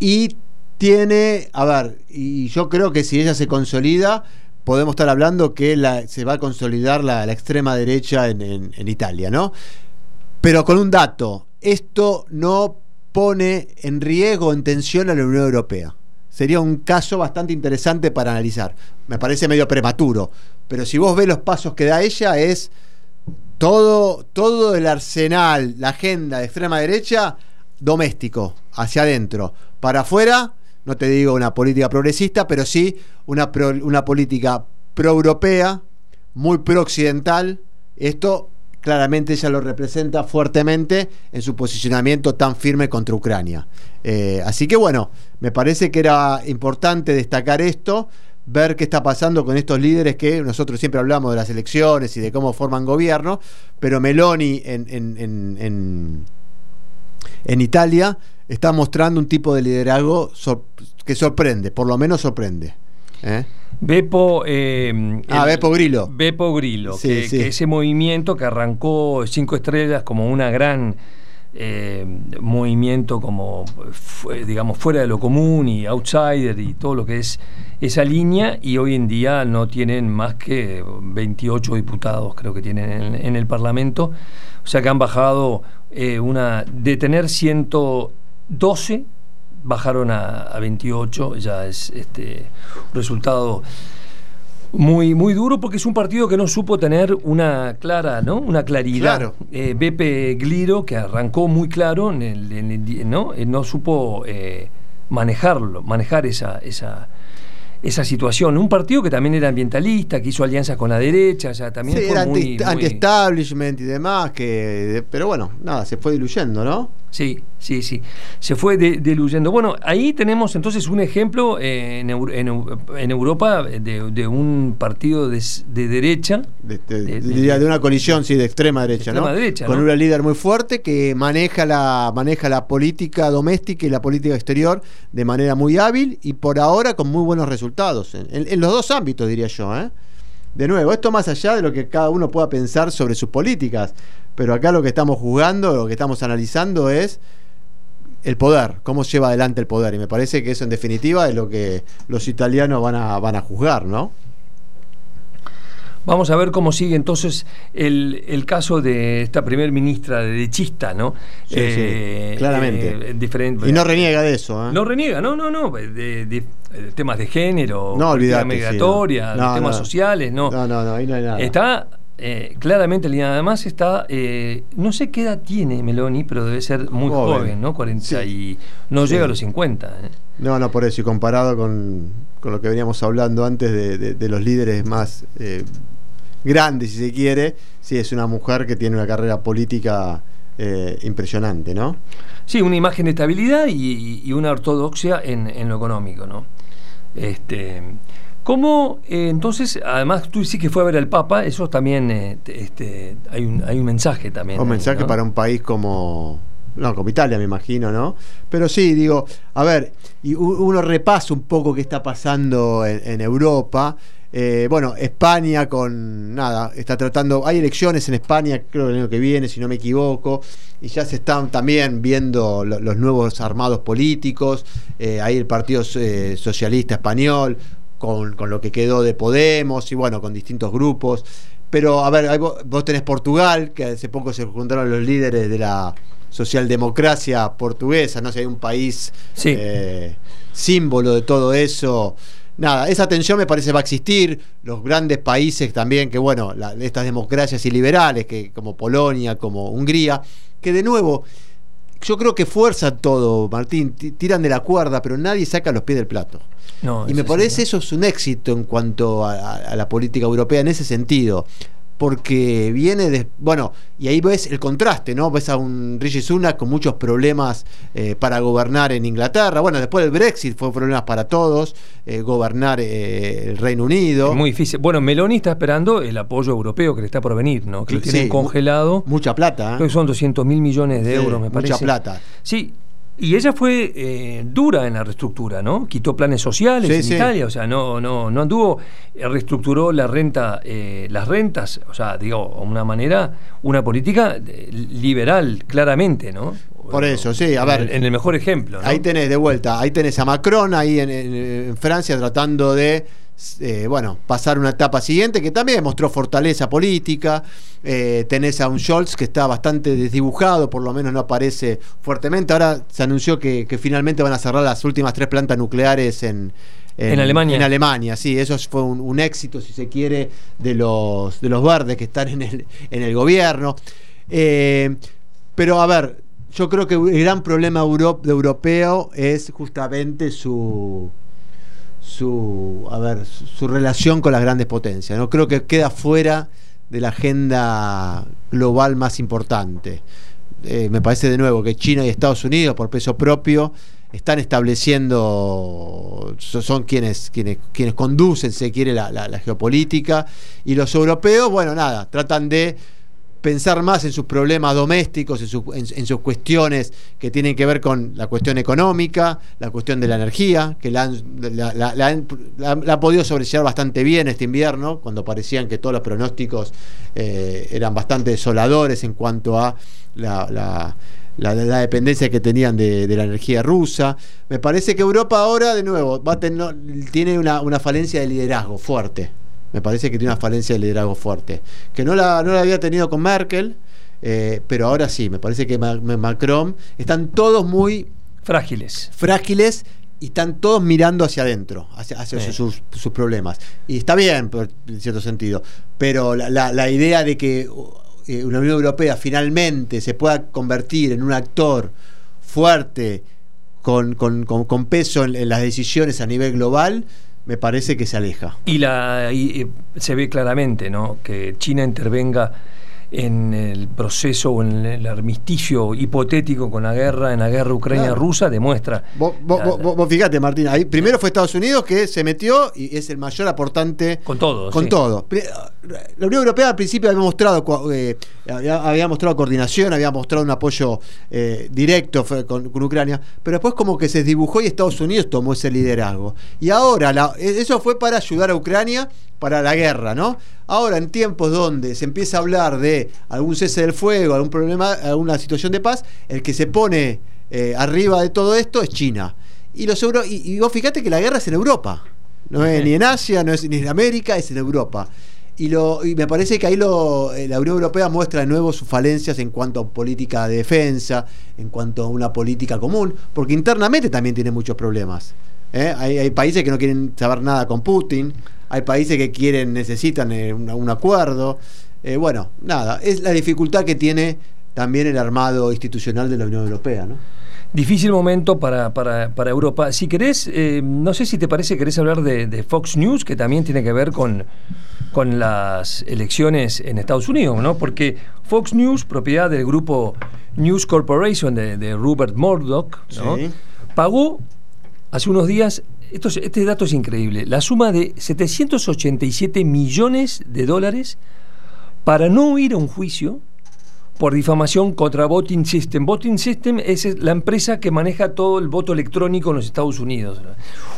[0.00, 0.36] y
[0.78, 4.22] tiene, a ver, y yo creo que si ella se consolida,
[4.64, 9.52] podemos estar hablando que se va a consolidar la, extrema derecha en Italia, ¿no?
[10.40, 12.76] Pero con un dato, esto no
[13.12, 15.94] pone en riesgo, en tensión a la Unión Europea.
[16.30, 18.74] Sería un caso bastante interesante para analizar.
[19.08, 20.30] Me parece medio prematuro,
[20.68, 22.70] pero si vos ves los pasos que da ella, es
[23.58, 27.36] todo, todo el arsenal, la agenda de extrema derecha,
[27.80, 29.52] doméstico, hacia adentro.
[29.80, 30.52] Para afuera,
[30.88, 34.64] no te digo una política progresista, pero sí una, pro- una política
[34.94, 35.82] pro-europea,
[36.34, 37.60] muy pro-occidental.
[37.96, 43.68] Esto claramente ella lo representa fuertemente en su posicionamiento tan firme contra Ucrania.
[44.02, 45.10] Eh, así que bueno,
[45.40, 48.08] me parece que era importante destacar esto,
[48.46, 52.20] ver qué está pasando con estos líderes que nosotros siempre hablamos de las elecciones y
[52.20, 53.40] de cómo forman gobierno,
[53.78, 56.24] pero Meloni en,
[57.60, 58.16] Italia
[58.48, 60.64] está mostrando un tipo de liderazgo sor-
[61.04, 62.74] que sorprende, por lo menos sorprende.
[63.22, 63.44] ¿eh?
[63.80, 64.42] Beppo.
[64.46, 66.08] eh, Ah, el- Beppo Grillo.
[66.10, 67.38] Beppo Grillo, Sí, que, sí.
[67.38, 70.96] que ese movimiento que arrancó Cinco Estrellas como una gran
[71.54, 72.04] eh,
[72.40, 73.64] movimiento, como
[74.46, 77.40] digamos, fuera de lo común y outsider y todo lo que es
[77.80, 82.90] esa línea, y hoy en día no tienen más que 28 diputados, creo que tienen
[82.90, 84.12] en, en el Parlamento.
[84.62, 86.64] O sea que han bajado eh, una.
[86.70, 87.28] de tener
[88.48, 89.04] 112
[89.64, 92.46] bajaron a, a 28, ya es este
[92.90, 93.62] un resultado
[94.72, 98.36] muy muy duro porque es un partido que no supo tener una clara, ¿no?
[98.36, 99.16] Una claridad.
[99.18, 99.34] Claro.
[99.50, 103.32] Eh, Beppe Gliro, que arrancó muy claro, en el, en el di- ¿no?
[103.34, 104.70] Eh, no supo eh,
[105.08, 107.08] manejarlo, manejar esa, esa,
[107.82, 108.58] esa situación.
[108.58, 112.04] Un partido que también era ambientalista, que hizo alianzas con la derecha, sea, también Sí,
[112.04, 116.62] fue era muy, anti- muy- anti-establishment y demás, que, pero bueno, nada, se fue diluyendo,
[116.62, 116.90] ¿no?
[117.10, 118.02] Sí, sí, sí.
[118.38, 119.50] Se fue de- diluyendo.
[119.50, 124.26] Bueno, ahí tenemos entonces un ejemplo eh, en, Eu- en Eu- en Europa de, de
[124.26, 125.40] un partido de,
[125.72, 126.42] derecha.
[126.62, 129.34] De, una colisión, sí, de extrema derecha, extrema ¿no?
[129.34, 129.84] derecha, Con ¿no?
[129.84, 134.82] una líder muy fuerte que maneja la, maneja la política doméstica y la política exterior
[135.12, 138.14] de manera muy hábil y por ahora con muy buenos resultados.
[138.14, 139.90] En los dos ámbitos, diría yo, ¿eh?
[140.58, 143.94] De nuevo, esto más allá de lo que cada uno pueda pensar sobre sus políticas,
[144.34, 147.20] pero acá lo que estamos jugando, lo que estamos analizando es
[148.24, 149.94] el poder, cómo lleva adelante el poder.
[149.94, 153.36] Y me parece que eso en definitiva es lo que los italianos van a, van
[153.36, 154.10] a juzgar, ¿no?
[156.06, 157.44] Vamos a ver cómo sigue entonces
[157.74, 161.14] el, el caso de esta primer ministra derechista, ¿no?
[161.46, 163.10] Sí, sí, claramente.
[163.10, 164.72] eh, diferente- Y no reniega de eso, ¿eh?
[164.72, 166.44] No reniega, no, no, no, de, de- de
[166.94, 168.54] temas de género, No, política sí, no.
[168.54, 170.50] migratoria, No, temas sociales, no.
[170.50, 171.40] No, no, no, ahí no hay nada.
[171.40, 171.88] Está
[172.18, 173.34] eh, claramente alineada.
[173.34, 177.38] Además está, eh, no sé qué edad tiene Meloni, pero debe ser muy Joven.
[177.40, 177.74] joven, ¿no?
[177.74, 178.58] 40 y...
[178.90, 179.12] No Sí.
[179.14, 179.86] llega a los 50.
[179.86, 180.08] ¿eh?
[180.40, 184.14] No, no, por eso, y comparado con, con lo que veníamos hablando antes de, de-
[184.14, 185.64] de los líderes más eh,
[186.44, 190.22] grandes, si se quiere, sí, es una mujer que tiene una carrera política
[190.58, 191.96] eh, impresionante, ¿no?
[192.46, 196.46] Sí, una imagen de estabilidad y, y una ortodoxia en, en lo económico, ¿no?
[197.20, 197.82] Este,
[198.44, 202.38] ¿Cómo eh, entonces, además tú sí que fue a ver al Papa, eso también, eh,
[202.42, 204.58] te- este, hay, un, hay un mensaje también.
[204.58, 205.06] Un ahí, mensaje ¿no?
[205.06, 206.40] para un país como.
[206.76, 208.14] No, como Italia, me imagino, ¿no?
[208.48, 209.92] Pero sí, digo, a ver,
[210.22, 213.96] y uno repasa un poco qué está pasando en, en Europa.
[214.32, 217.46] Eh, bueno, España con nada, está tratando.
[217.46, 220.42] Hay elecciones en España, creo que el año que viene, si no me equivoco,
[220.82, 224.66] y ya se están también viendo lo- los nuevos armados políticos.
[224.98, 227.56] Eh, ahí el Partido eh, Socialista Español,
[227.98, 231.24] con, con lo que quedó de Podemos, y bueno, con distintos grupos.
[231.70, 235.58] Pero, a ver, vos, vos tenés Portugal, que hace poco se juntaron los líderes de
[235.58, 235.94] la
[236.30, 239.54] socialdemocracia portuguesa, no sé, hay un país Sí.
[239.56, 240.16] eh,
[240.52, 242.16] símbolo de todo eso.
[242.58, 244.38] Nada, esa tensión me parece va a existir.
[244.64, 249.70] Los grandes países también, que bueno, la- estas democracias y liberales, que como Polonia, como
[249.70, 250.20] Hungría,
[250.60, 251.24] que de nuevo,
[252.02, 255.82] yo creo que fuerzan todo, Martín, ti- tiran de la cuerda, pero nadie saca los
[255.84, 256.40] pies del plato.
[256.82, 257.62] No, Y me parece ¿no?
[257.64, 261.46] eso es un éxito en cuanto a, a- a la política europea en ese sentido.
[261.98, 263.26] Porque viene de.
[263.38, 265.30] Bueno, y ahí ves el contraste, ¿no?
[265.32, 269.60] Ves a un Rishi Sunak con muchos problemas eh, para gobernar en Inglaterra.
[269.60, 271.74] Bueno, después del Brexit fue problemas para todos,
[272.06, 274.30] eh, gobernar eh, el Reino Unido.
[274.30, 274.78] Es muy difícil.
[274.78, 277.84] Bueno, Meloni está esperando el apoyo europeo que le está por venir, ¿no?
[277.84, 279.02] Que lo tienen congelado.
[279.06, 279.76] Mucha plata, ¿eh?
[279.76, 281.72] Creo que son 200 mil millones de Sí, euros, me parece.
[281.72, 282.20] Mucha plata.
[282.44, 282.72] Sí,
[283.18, 285.86] y ella fue eh, dura en la reestructura, ¿no?
[285.86, 287.14] Quitó planes sociales Sí, en sí.
[287.14, 288.78] Italia, o sea, no, no, no anduvo,
[289.14, 294.68] eh, reestructuró la renta, eh, las rentas, o sea, digo, una manera, una política eh,
[294.72, 296.54] liberal, claramente, ¿no?
[296.90, 297.80] Por eso, sí, a En ver.
[297.82, 298.88] el- En el mejor ejemplo, ¿no?
[298.88, 301.34] Ahí tenés de vuelta, ahí tenés a Macron ahí en, en-
[301.68, 303.04] en Francia tratando de
[303.60, 307.42] eh, bueno, pasar una etapa siguiente que también mostró fortaleza política.
[307.84, 312.52] Eh, tenés a un Scholz que está bastante desdibujado, por lo menos no aparece fuertemente.
[312.52, 316.52] Ahora se anunció que, que finalmente van a cerrar las últimas tres plantas nucleares en,
[316.98, 317.56] En Alemania.
[317.56, 321.62] En Alemania, sí, eso fue un, un éxito, si se quiere, de los, de los
[321.62, 323.76] verdes que están en el, en el gobierno.
[324.28, 324.96] Eh,
[325.54, 326.22] pero a ver,
[326.52, 331.08] yo creo que el gran problema de europeo es justamente su
[332.00, 335.18] su a ver su, relación con las grandes potencias.
[335.18, 336.48] No creo que queda fuera
[336.90, 340.02] de la agenda global más importante.
[340.64, 343.72] Eh, me parece de nuevo que China y Estados Unidos por peso propio
[344.12, 350.24] están estableciendo so- son quienes quienes quienes conducen se quiere la geopolítica
[350.64, 352.76] y los europeos bueno nada tratan de
[353.40, 357.66] pensar más en sus problemas domésticos, en, sus- en- en sus cuestiones que tienen que
[357.66, 361.94] ver con la cuestión económica, la cuestión de la energía, que la han, la- la-
[361.94, 366.72] la han- podido sobrellevar bastante bien este invierno, cuando parecían que todos los pronósticos
[367.14, 369.74] eh, eran bastante desoladores en cuanto a
[370.16, 370.96] la,
[371.36, 374.16] dependencia que tenían de, la energía rusa.
[374.48, 376.74] Me parece que Europa ahora, de nuevo, va a tener,
[377.12, 379.30] tiene una falencia de liderazgo fuerte.
[379.72, 381.62] Me parece que tiene una falencia de liderazgo fuerte.
[381.92, 383.76] Que no la, no la había tenido con Merkel,
[384.22, 385.28] eh, pero ahora sí.
[385.30, 388.08] Me parece que Ma- Ma- Macron están todos muy
[388.42, 389.10] Frágiles.
[389.14, 389.84] frágiles
[390.20, 392.52] y están todos mirando hacia adentro, hacia, hacia Sí.
[392.52, 393.58] sus, sus problemas.
[393.86, 395.62] Y está bien, por- en cierto sentido,
[395.98, 397.68] pero la, la- la idea de que
[398.26, 401.92] eh, una Unión Europea finalmente se pueda convertir en un actor
[402.40, 403.22] fuerte,
[403.82, 407.04] con, con- con- con peso en, en las decisiones a nivel global,
[407.48, 408.58] me parece que se aleja.
[408.66, 411.16] Y, la, eh, se ve claramente ¿no?
[411.24, 412.52] que China intervenga
[413.10, 418.50] en el proceso o en el armisticio hipotético con la guerra, en la guerra ucrania-rusa,
[418.50, 419.02] demuestra.
[419.16, 422.96] Vos, vos, la- vos- fíjate, Martín, ahí primero fue Estados Unidos que se metió y
[422.96, 424.20] es el mayor aportante.
[424.22, 424.90] Con todo, Con sí.
[424.90, 425.26] todo.
[426.18, 428.16] La Unión Europea al principio había mostrado, eh,
[428.50, 431.00] había, mostrado coordinación, había mostrado un apoyo
[431.30, 435.52] eh, directo con, con Ucrania, pero después como que se dibujó y Estados Unidos tomó
[435.54, 436.34] ese liderazgo.
[436.60, 440.36] Y ahora, la- eso fue para ayudar a Ucrania para la guerra, ¿no?
[440.66, 442.97] Ahora, en tiempos donde se empieza a hablar de
[443.28, 447.20] algún cese del fuego, algún problema, alguna situación de paz, el que se pone
[447.50, 449.34] eh, arriba de todo esto es China.
[449.74, 452.02] Y los euro, y, y vos fíjate que la guerra es en Europa.
[452.50, 455.08] No es ni en Asia, no es ni en América, es en Europa.
[455.58, 458.72] Y, lo, y me parece que ahí lo, eh, la Unión Europea muestra de nuevo
[458.72, 461.26] sus falencias en cuanto a política de defensa,
[461.56, 465.34] en cuanto a una política común, porque internamente también tiene muchos problemas.
[465.72, 465.92] ¿eh?
[465.98, 468.32] Hay, hay países que no quieren saber nada con Putin,
[468.68, 471.58] hay países que quieren, necesitan un, un acuerdo.
[472.02, 474.38] Eh, bueno, nada, es la dificultad que tiene
[474.74, 477.16] también el armado institucional de la Unión Europea, ¿no?
[477.72, 479.92] Difícil momento para, para, para Europa.
[479.92, 483.36] Si querés, eh, no sé si te parece, querés hablar de, de Fox News, que
[483.36, 484.44] también tiene que ver con,
[485.12, 487.76] con las elecciones en Estados Unidos, ¿no?
[487.76, 490.14] Porque Fox News, propiedad del grupo
[490.56, 493.36] News Corporation de, de Rupert Murdoch, ¿no?
[493.36, 493.50] Sí.
[493.94, 494.40] pagó
[495.10, 501.18] hace unos días, este dato es increíble, la suma de 787 millones de dólares
[502.08, 503.38] para no ir a un juicio
[504.16, 506.06] por difamación contra Voting System.
[506.06, 510.40] Voting System es la empresa que maneja todo el voto electrónico en los Estados Unidos.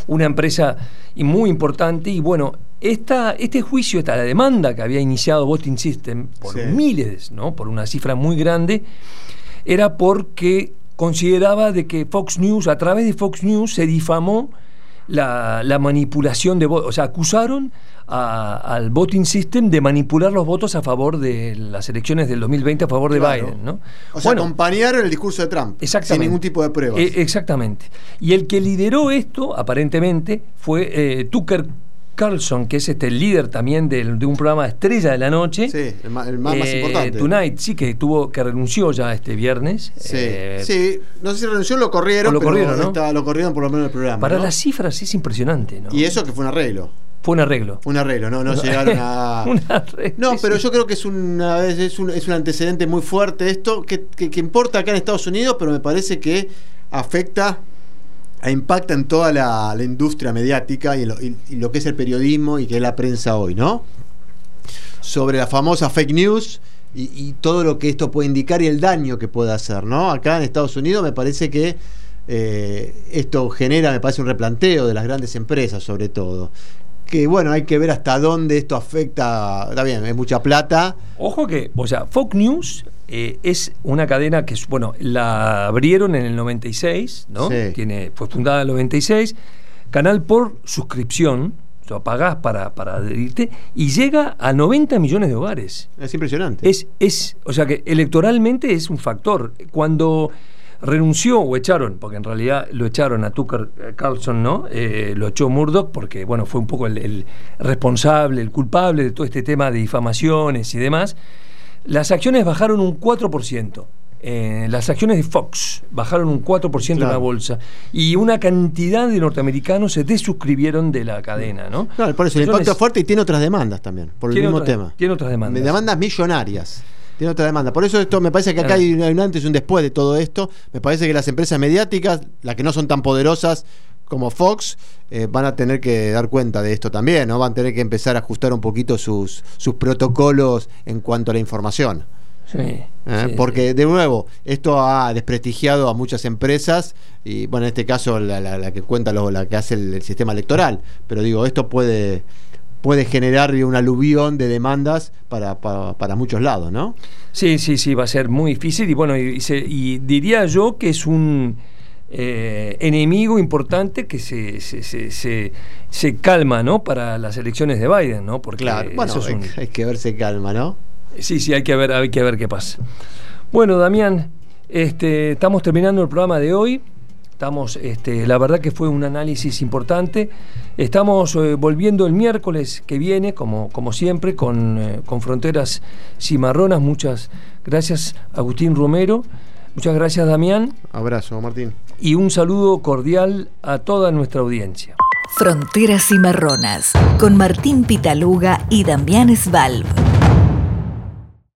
[0.06, 0.76] Una empresa
[1.16, 2.10] muy importante.
[2.10, 6.60] Y bueno, esta, este juicio, esta la demanda que había iniciado Voting System por Sí.
[6.72, 7.56] miles, ¿no?
[7.56, 8.84] por una cifra muy grande,
[9.64, 14.50] era porque consideraba de que Fox News, a través de Fox News, se difamó
[15.10, 16.88] la, la manipulación de votos.
[16.88, 17.72] O sea, acusaron
[18.06, 22.84] a- al voting system de manipular los votos a favor de las elecciones del 2020
[22.84, 23.46] a favor de Claro.
[23.46, 23.80] Biden, ¿no?
[24.14, 25.80] O sea, Bueno, acompañaron el discurso de Trump.
[25.82, 26.14] Exactamente.
[26.14, 26.98] Sin ningún tipo de pruebas.
[27.00, 27.86] eh, exactamente.
[28.18, 31.66] Y el que lideró esto, aparentemente, fue eh, Tucker
[32.14, 35.68] Carlson, que es este el líder también de un programa Estrella de la Noche.
[35.70, 37.18] sí, el más, el más- más Eh, importante.
[37.18, 39.92] Tonight, sí, que tuvo, que renunció ya este viernes.
[39.96, 42.86] Sí, Eh, sí, no sé si renunció lo corrieron, lo pero corrieron, ¿no?
[42.88, 44.20] está- lo corrieron por lo menos del programa.
[44.20, 44.42] Para ¿no?
[44.44, 45.88] las cifras es impresionante, ¿no?
[45.92, 46.90] Y eso que fue un arreglo.
[47.22, 47.80] Fue un arreglo.
[47.84, 49.44] Un arreglo, no, no llegaron a.
[49.48, 52.86] Un arreglo, No, pero yo creo que es, una, es, es un, es un antecedente
[52.86, 56.48] muy fuerte esto, que, que- que importa acá en Estados Unidos, pero me parece que
[56.90, 57.60] afecta
[58.48, 62.66] impacta en toda la, industria mediática y, lo, y- lo que es el periodismo y
[62.66, 63.84] que es la prensa hoy, ¿no?
[65.00, 66.60] Sobre la famosa fake news
[66.94, 70.10] y, y todo lo que esto puede indicar y el daño que puede hacer, ¿no?
[70.10, 71.76] Acá en Estados Unidos me parece que
[72.28, 76.52] eh, esto genera, me parece, un replanteo de las grandes empresas, sobre todo.
[77.10, 79.66] Que bueno, hay que ver hasta dónde esto afecta.
[79.68, 80.96] Está bien, es mucha plata.
[81.18, 86.24] Ojo que, o sea, Fox News eh, es una cadena que, bueno, la abrieron en
[86.24, 87.48] el 96, ¿no?
[87.48, 87.72] Sí.
[87.74, 89.34] Tiene, fue fundada en el 96,
[89.90, 91.54] canal por suscripción,
[91.84, 95.90] o sea, pagás para, para adherirte, y llega a 90 millones de hogares.
[95.98, 96.70] Es impresionante.
[96.70, 99.54] Es, es, o sea que electoralmente es un factor.
[99.72, 100.30] Cuando
[100.82, 104.64] renunció o echaron, porque en realidad lo echaron a Tucker eh, Carlson, ¿no?
[104.70, 107.26] Eh, lo echó Murdoch porque, bueno, fue un poco el, el
[107.58, 111.16] responsable, el culpable de todo este tema de difamaciones y demás.
[111.84, 113.84] Las acciones bajaron un 4%.
[114.22, 117.20] Eh, las acciones de Fox bajaron un 4% en la Claro.
[117.20, 117.58] bolsa
[117.90, 121.88] y una cantidad de norteamericanos se desuscribieron de la cadena, ¿no?
[121.88, 124.58] Claro, por eso el impacto es- fuerte y tiene otras demandas también, por el mismo
[124.58, 124.92] otras- tema.
[124.96, 125.64] tiene otras demandas.
[125.64, 126.82] Demandas millonarias.
[127.20, 127.70] Tiene otra demanda.
[127.70, 130.16] Por eso esto me parece que acá hay un- antes y un después de todo
[130.16, 130.48] esto.
[130.72, 133.66] Me parece que las empresas mediáticas, las que no son tan poderosas
[134.06, 134.78] como Fox,
[135.10, 137.38] eh, van a tener que dar cuenta de esto también, ¿no?
[137.38, 141.34] Van a tener que empezar a ajustar un poquito sus, sus protocolos en cuanto a
[141.34, 142.06] la información.
[142.50, 142.86] Sí, ¿eh?
[143.28, 148.18] sí, Porque, de nuevo, esto ha desprestigiado a muchas empresas y, bueno, en este caso
[148.18, 150.80] la, la- la que cuenta, lo, la que hace el, el sistema electoral.
[151.06, 152.22] Pero digo, esto puede,
[152.80, 156.94] puede generar un aluvión de demandas para, para, para muchos lados, ¿no?
[157.32, 160.46] Sí, sí, sí, va a ser muy difícil y bueno, y, y se- y diría
[160.46, 161.56] yo que es un
[162.10, 165.52] eh, enemigo importante que se, se, se,
[165.90, 166.82] se- calma, ¿no?
[166.82, 168.42] Para las elecciones de Biden, ¿no?
[168.42, 170.76] Porque Claro, bueno, eso es un- hay que verse calma, ¿no?
[171.18, 172.78] Sí, sí, hay que ver, hay que ver qué pasa.
[173.52, 174.30] Bueno, Damián,
[174.68, 176.80] este, estamos terminando el programa de hoy.
[177.40, 180.28] Estamos, este, la verdad que fue un análisis importante.
[180.76, 185.80] Estamos eh, volviendo el miércoles que viene, como, como siempre, con, eh, con Fronteras
[186.20, 186.82] Cimarronas.
[186.82, 187.30] Muchas
[187.64, 189.24] gracias, Agustín Romero.
[189.74, 190.74] Muchas gracias, Damián.
[190.92, 191.72] Abrazo, Martín.
[191.98, 194.94] Y un saludo cordial a toda nuestra audiencia.
[195.38, 199.86] Fronteras Cimarronas con Martín Pitaluga y Damián Svalb.